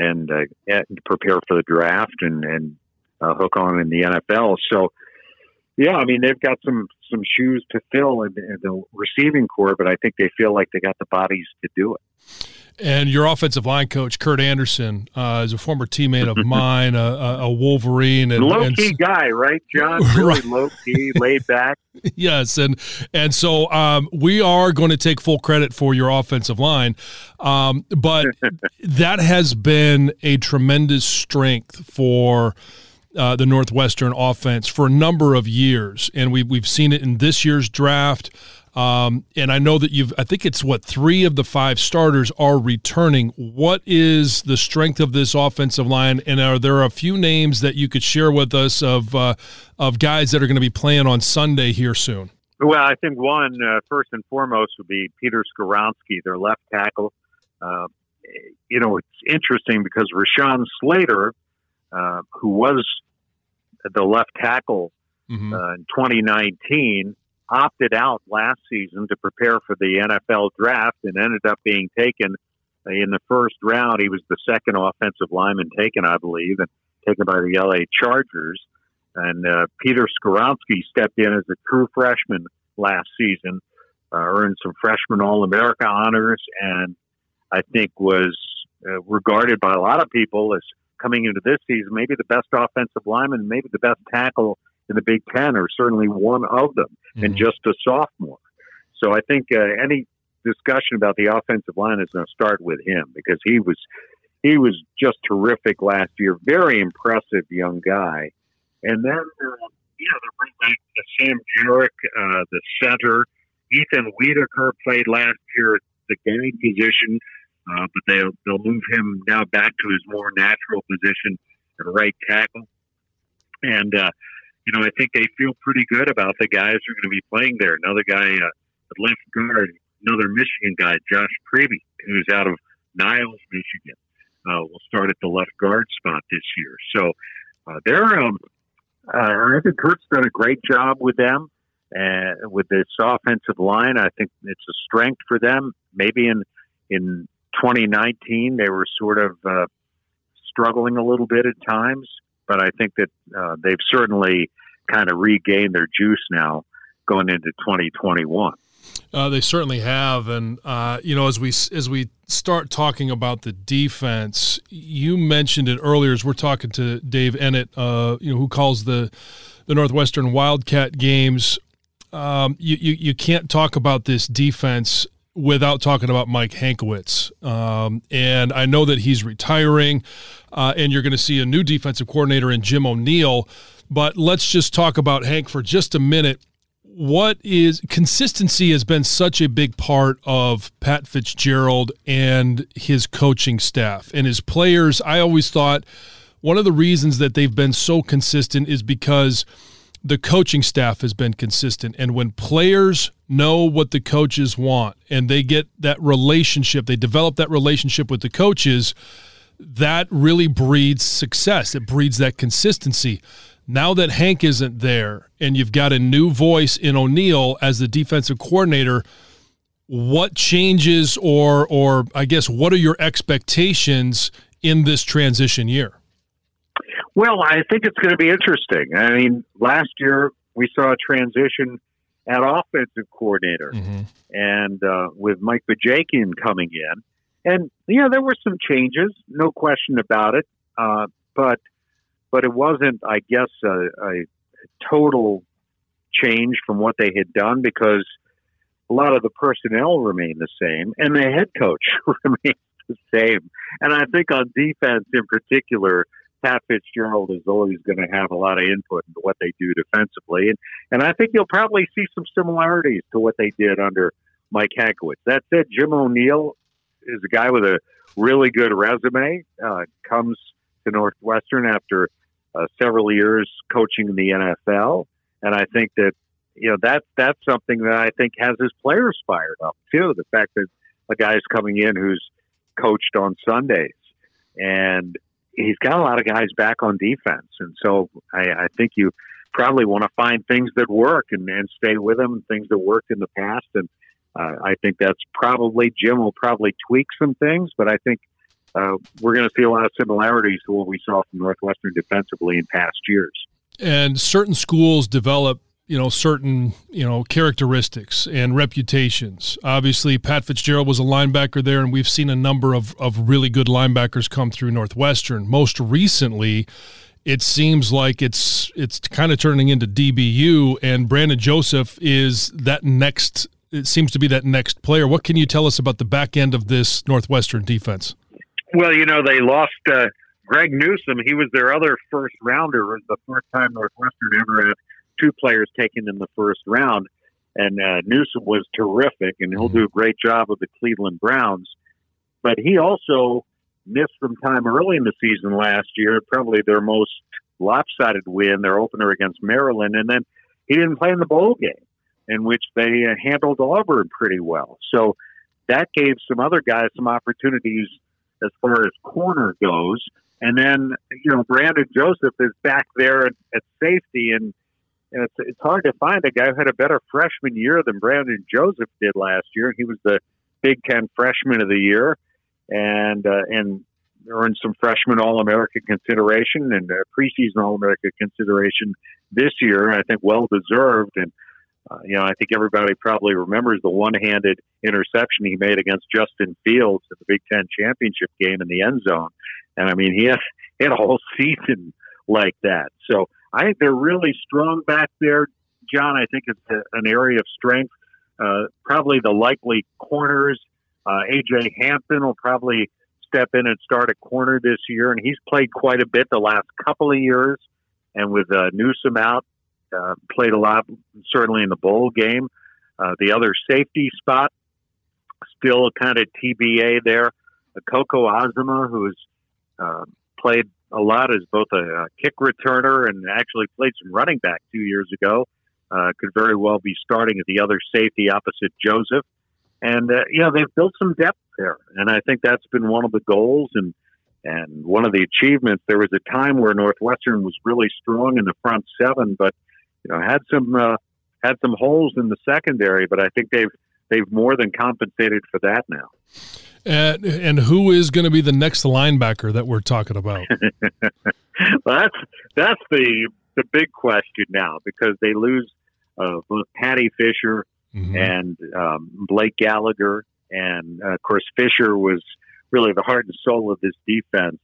[0.00, 2.76] and, uh, and prepare for the draft and and
[3.20, 4.56] uh, hook on in the NFL.
[4.72, 4.92] So,
[5.76, 9.74] yeah, I mean they've got some some shoes to fill in, in the receiving core,
[9.76, 12.00] but I think they feel like they got the bodies to do it.
[12.80, 17.00] And your offensive line coach, Kurt Anderson, uh, is a former teammate of mine, a,
[17.40, 20.00] a Wolverine, and low key and, guy, right, John?
[20.16, 20.44] Really right.
[20.44, 21.78] low key, laid back.
[22.14, 22.78] yes, and
[23.12, 26.96] and so um, we are going to take full credit for your offensive line,
[27.40, 28.26] um, but
[28.82, 32.54] that has been a tremendous strength for.
[33.16, 37.16] Uh, the Northwestern offense for a number of years, and we've we've seen it in
[37.16, 38.30] this year's draft.
[38.74, 42.30] Um, and I know that you've, I think it's what three of the five starters
[42.38, 43.30] are returning.
[43.36, 46.20] What is the strength of this offensive line?
[46.26, 49.34] And are there a few names that you could share with us of, uh,
[49.78, 52.30] of guys that are going to be playing on Sunday here soon?
[52.60, 57.12] Well, I think one, uh, first and foremost, would be Peter Skoronski, their left tackle.
[57.62, 57.86] Uh,
[58.68, 61.34] you know, it's interesting because Rashawn Slater,
[61.92, 62.84] uh, who was
[63.84, 64.92] the left tackle
[65.30, 65.52] mm-hmm.
[65.52, 67.16] Uh, in 2019,
[67.50, 72.34] opted out last season to prepare for the NFL draft and ended up being taken
[72.86, 74.00] in the first round.
[74.00, 76.68] He was the second offensive lineman taken, I believe, and
[77.06, 78.60] taken by the LA Chargers.
[79.14, 82.46] And uh, Peter Skoronski stepped in as a true freshman
[82.76, 83.60] last season,
[84.12, 86.94] uh, earned some freshman All America honors, and
[87.52, 88.36] I think was
[88.86, 90.62] uh, regarded by a lot of people as
[91.00, 94.58] coming into this season maybe the best offensive lineman, maybe the best tackle
[94.88, 96.86] in the Big Ten, or certainly one of them,
[97.16, 97.24] mm-hmm.
[97.24, 98.38] and just a sophomore.
[99.02, 100.06] So I think uh, any
[100.44, 103.76] discussion about the offensive line is going to start with him because he was
[104.42, 106.36] he was just terrific last year.
[106.42, 108.30] Very impressive young guy.
[108.82, 109.66] And then, uh,
[109.98, 110.76] you know, they bring back
[111.18, 113.26] Sam Gerak, uh, the center.
[113.72, 117.18] Ethan Wiederkehr played last year at the guard position,
[117.70, 121.36] uh, but they'll, they'll move him now back to his more natural position
[121.80, 122.68] at right tackle.
[123.62, 124.10] And, uh,
[124.68, 127.08] you know, I think they feel pretty good about the guys who are going to
[127.08, 127.78] be playing there.
[127.82, 129.70] Another guy uh, at left guard,
[130.06, 132.58] another Michigan guy, Josh Priebe, who's out of
[132.94, 133.96] Niles, Michigan,
[134.46, 136.76] uh, will start at the left guard spot this year.
[136.94, 137.12] So
[137.66, 138.36] uh, they're, um,
[139.08, 141.48] uh, I think Kurt's done a great job with them
[141.92, 143.96] and uh, with this offensive line.
[143.96, 145.72] I think it's a strength for them.
[145.94, 146.42] Maybe in
[146.90, 147.26] in
[147.62, 149.66] 2019 they were sort of uh,
[150.50, 152.06] struggling a little bit at times,
[152.48, 154.50] but I think that uh, they've certainly
[154.90, 156.64] kind of regained their juice now
[157.06, 158.54] going into 2021.
[159.12, 163.42] Uh, they certainly have, and uh, you know, as we as we start talking about
[163.42, 166.12] the defense, you mentioned it earlier.
[166.12, 169.10] As we're talking to Dave Eanet, uh, you know, who calls the
[169.66, 171.58] the Northwestern Wildcat games.
[172.12, 178.02] Um, you, you you can't talk about this defense without talking about Mike Hankwitz, Um,
[178.10, 180.02] and I know that he's retiring,
[180.52, 183.48] uh, and you're going to see a new defensive coordinator in Jim O'Neill.
[183.90, 186.40] But let's just talk about Hank for just a minute
[186.98, 193.60] what is consistency has been such a big part of Pat Fitzgerald and his coaching
[193.60, 195.00] staff and his players.
[195.02, 195.84] I always thought
[196.40, 199.46] one of the reasons that they've been so consistent is because
[200.02, 201.94] the coaching staff has been consistent.
[202.00, 207.36] And when players know what the coaches want and they get that relationship, they develop
[207.36, 208.92] that relationship with the coaches,
[209.58, 211.74] that really breeds success.
[211.74, 213.22] It breeds that consistency.
[213.66, 217.88] Now that Hank isn't there and you've got a new voice in O'Neill as the
[217.88, 219.02] defensive coordinator,
[219.86, 224.30] what changes or or I guess what are your expectations
[224.62, 225.98] in this transition year?
[227.14, 228.96] Well, I think it's going to be interesting.
[228.96, 231.80] I mean, last year we saw a transition
[232.28, 234.00] at offensive coordinator, mm-hmm.
[234.30, 237.02] and uh, with Mike Bajakian coming in,
[237.48, 240.46] and yeah, there were some changes, no question about it.
[240.76, 241.60] Uh, but
[242.30, 244.24] but it wasn't, I guess, a, a
[244.90, 245.42] total
[246.12, 248.06] change from what they had done because
[248.90, 251.82] a lot of the personnel remained the same and the head coach
[252.24, 253.50] remained the same.
[253.80, 256.06] And I think on defense in particular,
[256.44, 259.72] Pat Fitzgerald is always going to have a lot of input into what they do
[259.74, 260.48] defensively.
[260.48, 260.58] And,
[260.90, 264.12] and I think you'll probably see some similarities to what they did under
[264.50, 265.20] Mike Hankwitz.
[265.26, 266.56] That said, Jim O'Neill
[267.08, 267.78] is a guy with a
[268.16, 270.38] really good resume, uh, comes
[270.84, 272.08] to Northwestern after
[272.54, 275.06] uh, several years coaching in the NFL,
[275.42, 276.12] and I think that
[276.54, 280.14] you know that that's something that I think has his players fired up too.
[280.16, 280.66] The fact that
[281.10, 282.22] a guy's coming in who's
[282.80, 283.92] coached on Sundays,
[284.56, 285.16] and
[285.54, 289.12] he's got a lot of guys back on defense, and so I, I think you
[289.52, 293.10] probably want to find things that work and, and stay with them, things that worked
[293.10, 293.88] in the past, and
[294.38, 298.20] uh, I think that's probably Jim will probably tweak some things, but I think
[298.74, 301.92] uh, we're going to see a lot of similarities to what we saw from Northwestern
[301.94, 303.32] defensively in past years.
[303.80, 310.86] And certain schools develop you know certain you know characteristics and reputations obviously pat fitzgerald
[310.86, 314.50] was a linebacker there and we've seen a number of, of really good linebackers come
[314.50, 316.66] through northwestern most recently
[317.24, 322.84] it seems like it's it's kind of turning into dbu and brandon joseph is that
[322.84, 326.04] next it seems to be that next player what can you tell us about the
[326.04, 328.14] back end of this northwestern defense
[328.74, 330.06] well, you know, they lost uh,
[330.46, 331.18] Greg Newsome.
[331.24, 332.80] He was their other first rounder.
[332.80, 334.74] It was the first time Northwestern ever had
[335.20, 337.06] two players taken in the first round.
[337.56, 341.68] And uh, Newsome was terrific, and he'll do a great job with the Cleveland Browns.
[342.42, 343.44] But he also
[343.86, 347.10] missed some time early in the season last year, probably their most
[347.58, 349.96] lopsided win, their opener against Maryland.
[349.96, 350.24] And then
[350.66, 351.72] he didn't play in the bowl game,
[352.28, 354.78] in which they uh, handled Auburn pretty well.
[354.94, 355.16] So
[355.68, 357.88] that gave some other guys some opportunities
[358.42, 360.04] as far as corner goes.
[360.40, 364.30] And then, you know, Brandon Joseph is back there at, at safety.
[364.30, 364.54] And
[365.12, 367.98] and it's it's hard to find a guy who had a better freshman year than
[367.98, 369.72] Brandon Joseph did last year.
[369.76, 370.20] He was the
[370.62, 372.18] Big Ten Freshman of the Year,
[372.68, 373.84] and uh, and
[374.28, 378.94] earned some freshman All American consideration and uh, preseason All American consideration
[379.32, 379.90] this year.
[379.90, 381.12] I think well deserved.
[381.16, 381.32] And
[381.90, 386.56] uh, you know, I think everybody probably remembers the one-handed interception he made against Justin
[386.64, 389.28] Fields at the Big Ten championship game in the end zone.
[389.76, 390.38] And I mean, he had,
[390.78, 391.92] he had a whole season
[392.26, 392.90] like that.
[393.10, 395.46] So I think they're really strong back there,
[395.92, 396.16] John.
[396.16, 397.92] I think it's a, an area of strength.
[398.38, 400.60] Uh, probably the likely corners.
[401.06, 402.90] Uh, AJ Hampton will probably
[403.26, 406.38] step in and start a corner this year, and he's played quite a bit the
[406.38, 407.58] last couple of years.
[408.14, 409.44] And with uh, Newsome out,
[409.96, 410.86] uh, played a lot,
[411.32, 412.48] certainly in the bowl game.
[412.98, 414.52] Uh, the other safety spot,
[415.56, 417.30] still kind of TBA there.
[417.88, 419.16] Coco Koko Azuma, who's
[419.78, 420.04] uh,
[420.40, 424.62] played a lot as both a, a, kick returner and actually played some running back
[424.72, 425.46] two years ago,
[425.90, 429.24] uh, could very well be starting at the other safety opposite Joseph.
[429.80, 431.76] And, uh, you know, they've built some depth there.
[431.96, 433.94] And I think that's been one of the goals and,
[434.44, 435.84] and one of the achievements.
[435.86, 439.54] There was a time where Northwestern was really strong in the front seven, but,
[440.08, 440.96] you know, had some, uh,
[441.42, 443.68] had some holes in the secondary, but I think they've,
[444.10, 446.08] they've more than compensated for that now.
[446.84, 450.46] And, and who is going to be the next linebacker that we're talking about?
[451.02, 451.10] well,
[451.84, 452.16] that's
[452.54, 455.70] that's the the big question now because they lose
[456.16, 458.16] uh, both Paddy Fisher mm-hmm.
[458.16, 462.22] and um, Blake Gallagher, and uh, of course Fisher was
[462.70, 464.60] really the heart and soul of this defense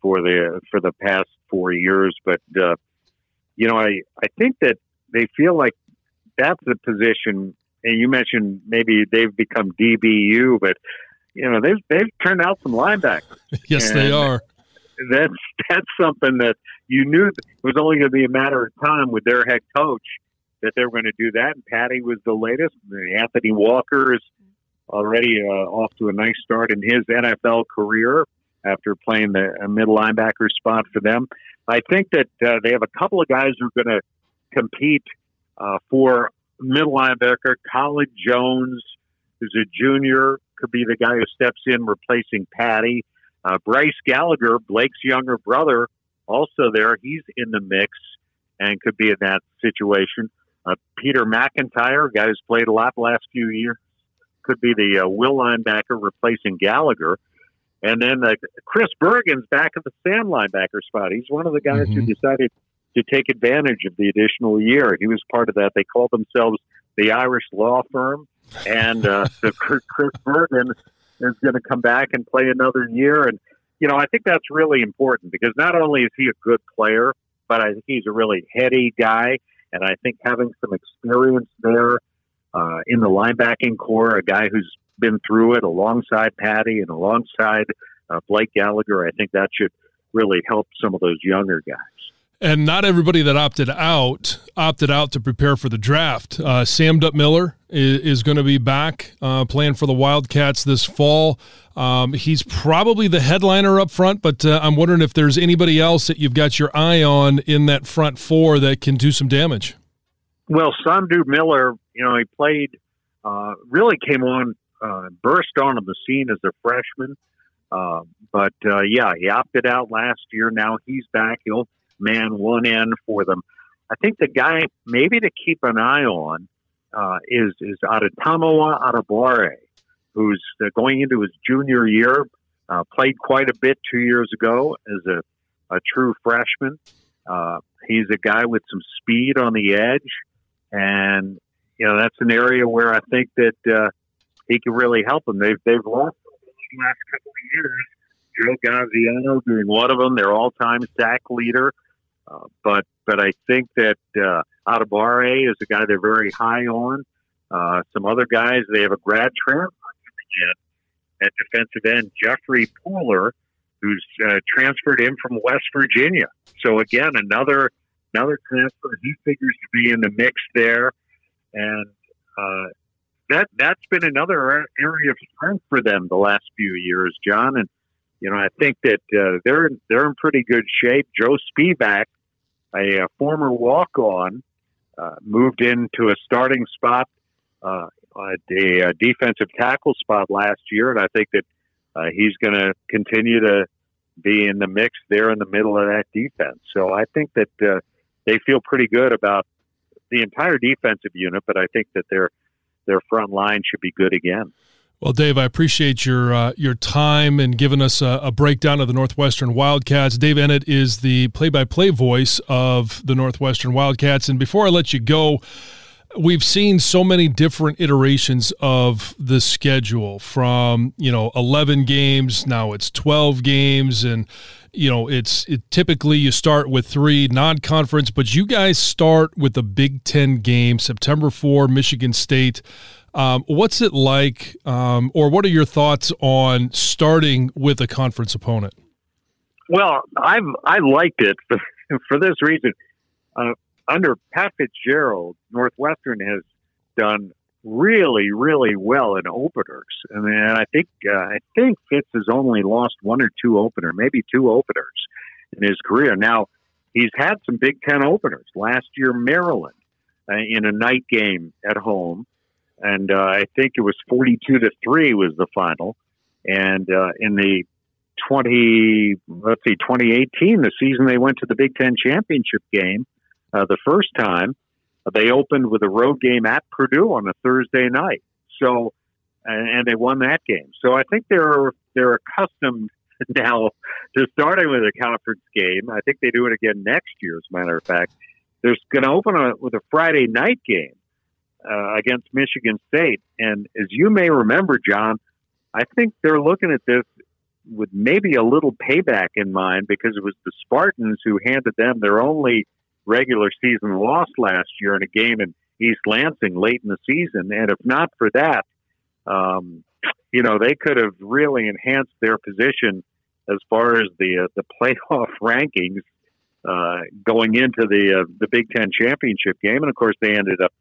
[0.00, 2.14] for the for the past four years.
[2.24, 2.76] But uh,
[3.56, 4.76] you know, I I think that
[5.12, 5.74] they feel like
[6.38, 7.54] that's the position.
[7.84, 10.76] And you mentioned maybe they've become DBU, but
[11.34, 13.38] you know they've they've turned out some linebackers.
[13.68, 14.40] yes, and they are.
[15.10, 15.32] That's
[15.68, 19.10] that's something that you knew it was only going to be a matter of time
[19.10, 20.02] with their head coach
[20.62, 21.52] that they were going to do that.
[21.54, 22.76] And Paddy was the latest.
[23.18, 24.20] Anthony Walker is
[24.88, 28.26] already uh, off to a nice start in his NFL career
[28.64, 31.28] after playing the middle linebacker spot for them.
[31.68, 34.00] I think that uh, they have a couple of guys who are going to
[34.52, 35.04] compete
[35.58, 37.56] uh, for middle linebacker.
[37.72, 38.82] Colin Jones,
[39.40, 43.04] who's a junior, could be the guy who steps in replacing Paddy.
[43.44, 45.88] Uh, Bryce Gallagher, Blake's younger brother,
[46.26, 46.96] also there.
[47.02, 47.90] He's in the mix
[48.60, 50.30] and could be in that situation.
[50.64, 53.76] Uh, Peter McIntyre, guy who's played a lot the last few years,
[54.42, 57.18] could be the uh, will linebacker replacing Gallagher.
[57.82, 61.12] And then uh, Chris Bergin's back at the stand linebacker spot.
[61.12, 62.00] He's one of the guys mm-hmm.
[62.00, 62.50] who decided
[62.96, 64.96] to take advantage of the additional year.
[65.00, 65.72] He was part of that.
[65.74, 66.58] They called themselves
[66.96, 68.28] the Irish Law Firm
[68.66, 69.82] and uh, the Chris
[70.24, 70.70] Bergin
[71.20, 73.22] is going to come back and play another year.
[73.22, 73.40] And
[73.80, 77.12] you know, I think that's really important because not only is he a good player,
[77.48, 79.38] but I think he's a really heady guy.
[79.72, 81.98] And I think having some experience there
[82.54, 84.70] uh, in the linebacking core, a guy who's
[85.02, 87.66] been through it alongside Paddy and alongside
[88.08, 89.72] uh, Blake Gallagher, I think that should
[90.14, 91.76] really help some of those younger guys.
[92.40, 96.40] And not everybody that opted out opted out to prepare for the draft.
[96.40, 100.84] Uh, Samdup Miller is, is going to be back uh, playing for the Wildcats this
[100.84, 101.38] fall.
[101.76, 106.08] Um, he's probably the headliner up front, but uh, I'm wondering if there's anybody else
[106.08, 109.76] that you've got your eye on in that front four that can do some damage.
[110.48, 112.78] Well, Samdup Miller, you know, he played,
[113.24, 117.16] uh, really came on, uh, burst onto the scene as a freshman.
[117.70, 118.02] Uh,
[118.32, 118.52] but
[118.86, 120.50] yeah, he opted out last year.
[120.50, 121.40] Now he's back.
[121.44, 121.68] He'll
[121.98, 123.42] man one end for them.
[123.90, 126.48] I think the guy maybe to keep an eye on
[126.92, 129.56] uh, is is Adetomiwa Adebawore,
[130.14, 132.26] who's uh, going into his junior year.
[132.68, 136.78] Uh, played quite a bit two years ago as a, a true freshman.
[137.26, 140.10] Uh, he's a guy with some speed on the edge,
[140.70, 141.38] and
[141.76, 143.90] you know that's an area where I think that uh,
[144.48, 145.38] he can really help them.
[145.38, 147.72] They've they've lost the last couple of years.
[148.40, 151.72] Joe Gaziano being one of them, their all-time sack leader.
[152.26, 157.04] Uh, but but I think that uh, Adebawore is a guy they're very high on.
[157.50, 159.72] Uh, some other guys, they have a grad transfer
[161.22, 163.30] at defensive end, Jeffrey Pooler,
[163.80, 166.26] who's uh, transferred in from West Virginia.
[166.64, 167.70] So again, another
[168.14, 168.98] another transfer.
[169.02, 170.92] He figures to be in the mix there,
[171.54, 171.86] and
[172.38, 172.66] uh,
[173.28, 177.56] that that's been another area of strength for them the last few years, John.
[177.56, 177.68] And
[178.20, 181.08] you know, I think that uh, they're they're in pretty good shape.
[181.18, 182.04] Joe Spivak,
[182.74, 184.42] a, a former walk on,
[184.98, 187.08] uh, moved into a starting spot,
[187.62, 191.44] uh, a, a, defensive tackle spot last year, and I think that
[191.96, 193.66] uh, he's going to continue to
[194.22, 196.60] be in the mix there in the middle of that defense.
[196.76, 197.80] So I think that uh,
[198.26, 199.46] they feel pretty good about
[200.10, 202.30] the entire defensive unit, but I think that their
[202.86, 204.52] their front line should be good again.
[205.00, 208.86] Well, Dave, I appreciate your uh, your time and giving us a, a, breakdown of
[208.86, 210.16] the Northwestern Wildcats.
[210.16, 214.28] Dave Eanet is the play-by-play voice of the Northwestern Wildcats.
[214.28, 215.40] And before I let you go,
[216.16, 222.72] we've seen so many different iterations of the schedule from you know 11 games now
[222.72, 224.26] it's 12 games and
[224.72, 229.52] you know it's it typically you start with three non-conference but you guys start with
[229.52, 232.62] the big 10 game september 4 michigan state.
[233.14, 238.34] Um, what's it like um, or what are your thoughts on starting with a conference
[238.34, 238.74] opponent?
[239.68, 241.58] Well i've i liked it for,
[242.08, 242.72] for this reason.
[243.36, 243.52] Uh,
[243.88, 246.42] under Pat Fitzgerald, Northwestern has
[246.96, 247.32] done
[247.64, 249.86] really, really well in openers.
[250.14, 253.92] I mean, I think uh, I think Fitz has only lost one or two opener,
[253.92, 255.06] maybe two openers
[255.56, 256.16] in his career.
[256.16, 256.46] Now
[256.92, 258.46] he's had some Big Ten openers.
[258.54, 259.74] Last year, Maryland
[260.30, 262.26] uh, in a night game at home,
[262.80, 265.96] and uh, I think it was forty-two to three was the final.
[266.44, 267.64] And uh, in the
[268.26, 273.06] twenty, let's see, twenty eighteen, the season they went to the Big Ten championship game
[273.52, 274.56] uh, the first time.
[275.12, 278.22] They opened with a road game at Purdue on a Thursday night.
[278.62, 278.92] So,
[279.44, 280.70] and, and they won that game.
[280.84, 282.90] So I think they're they're accustomed
[283.28, 283.70] now
[284.16, 285.90] to starting with a conference game.
[285.90, 287.36] I think they do it again next year.
[287.36, 288.12] As a matter of fact,
[288.62, 290.94] they're going to open a, with a Friday night game
[291.68, 293.20] uh, against Michigan State.
[293.38, 295.16] And as you may remember, John,
[295.74, 297.02] I think they're looking at this
[297.70, 302.00] with maybe a little payback in mind because it was the Spartans who handed them
[302.00, 302.66] their only
[303.06, 307.50] regular season loss last year in a game in East Lansing late in the season.
[307.52, 308.64] And if not for that,
[309.26, 309.84] um,
[310.32, 313.02] you know, they could have really enhanced their position
[313.50, 316.02] as far as the uh, the playoff rankings
[316.68, 319.82] uh, going into the uh, the Big Ten championship game.
[319.82, 320.72] And of course, they ended up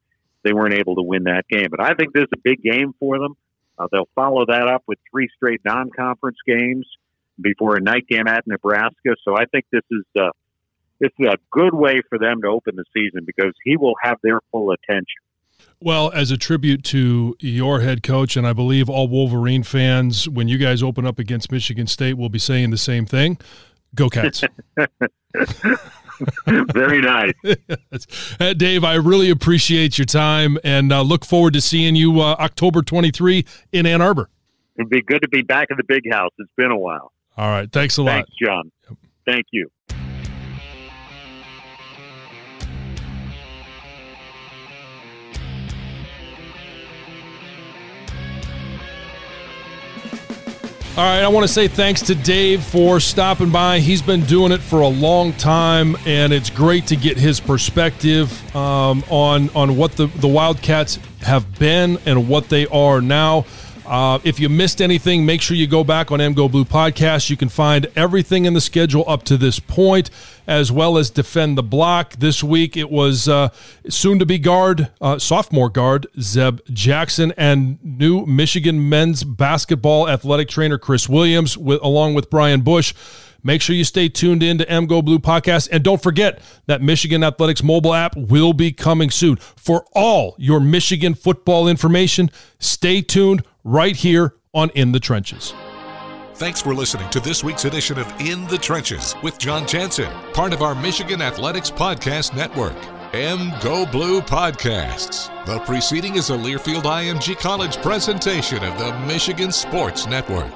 [0.44, 1.68] they weren't able to win that game.
[1.70, 3.36] But I think this is a big game for them.
[3.78, 6.86] Uh, they'll follow that up with three straight non-conference games
[7.40, 9.16] before a night game at Nebraska.
[9.24, 10.04] So I think this is
[11.02, 14.18] uh, it's a good way for them to open the season because he will have
[14.24, 15.22] their full attention.
[15.80, 20.48] Well, as a tribute to your head coach, and I believe all Wolverine fans, when
[20.48, 23.40] you guys open up against Michigan State, will be saying the same thing.
[23.96, 24.44] Go Cats.
[26.46, 27.34] Very nice.
[28.40, 32.36] uh, Dave, I really appreciate your time and uh, look forward to seeing you uh,
[32.40, 34.30] October 23 in Ann Arbor.
[34.76, 36.32] It'd be good to be back in the big house.
[36.38, 37.12] It's been a while.
[37.38, 37.72] All right.
[37.72, 38.14] Thanks a lot.
[38.14, 38.72] Thanks, John.
[39.26, 39.70] Thank you.
[50.98, 53.80] All right, I want to say thanks to Dave for stopping by.
[53.80, 58.30] He's been doing it for a long time, and it's great to get his perspective
[58.54, 63.46] um, on on what the the Wildcats have been and what they are now.
[63.92, 67.30] Uh, if you missed anything, make sure you go back on MGO Blue Podcast.
[67.30, 70.10] You can find everything in the schedule up to this point,
[70.48, 72.14] as well as defend the block.
[72.14, 73.50] This week it was uh,
[73.90, 80.48] soon to be guard, uh, sophomore guard Zeb Jackson, and new Michigan men's basketball athletic
[80.48, 82.94] trainer Chris Williams, with, along with Brian Boesch.
[83.44, 85.68] Make sure you stay tuned in to MGO Blue Podcast.
[85.70, 89.36] And don't forget that Michigan Athletics mobile app will be coming soon.
[89.36, 92.30] For all your Michigan football information,
[92.60, 95.54] stay tuned right here on In the Trenches.
[96.36, 100.54] Thanks for listening to this week's edition of In the Trenches with John Jansen, part
[100.54, 102.76] of our Michigan Athletics Podcast Network.
[103.14, 105.30] M Go Blue Podcasts.
[105.46, 110.54] The preceding is a Learfield IMG College presentation of the Michigan Sports Network.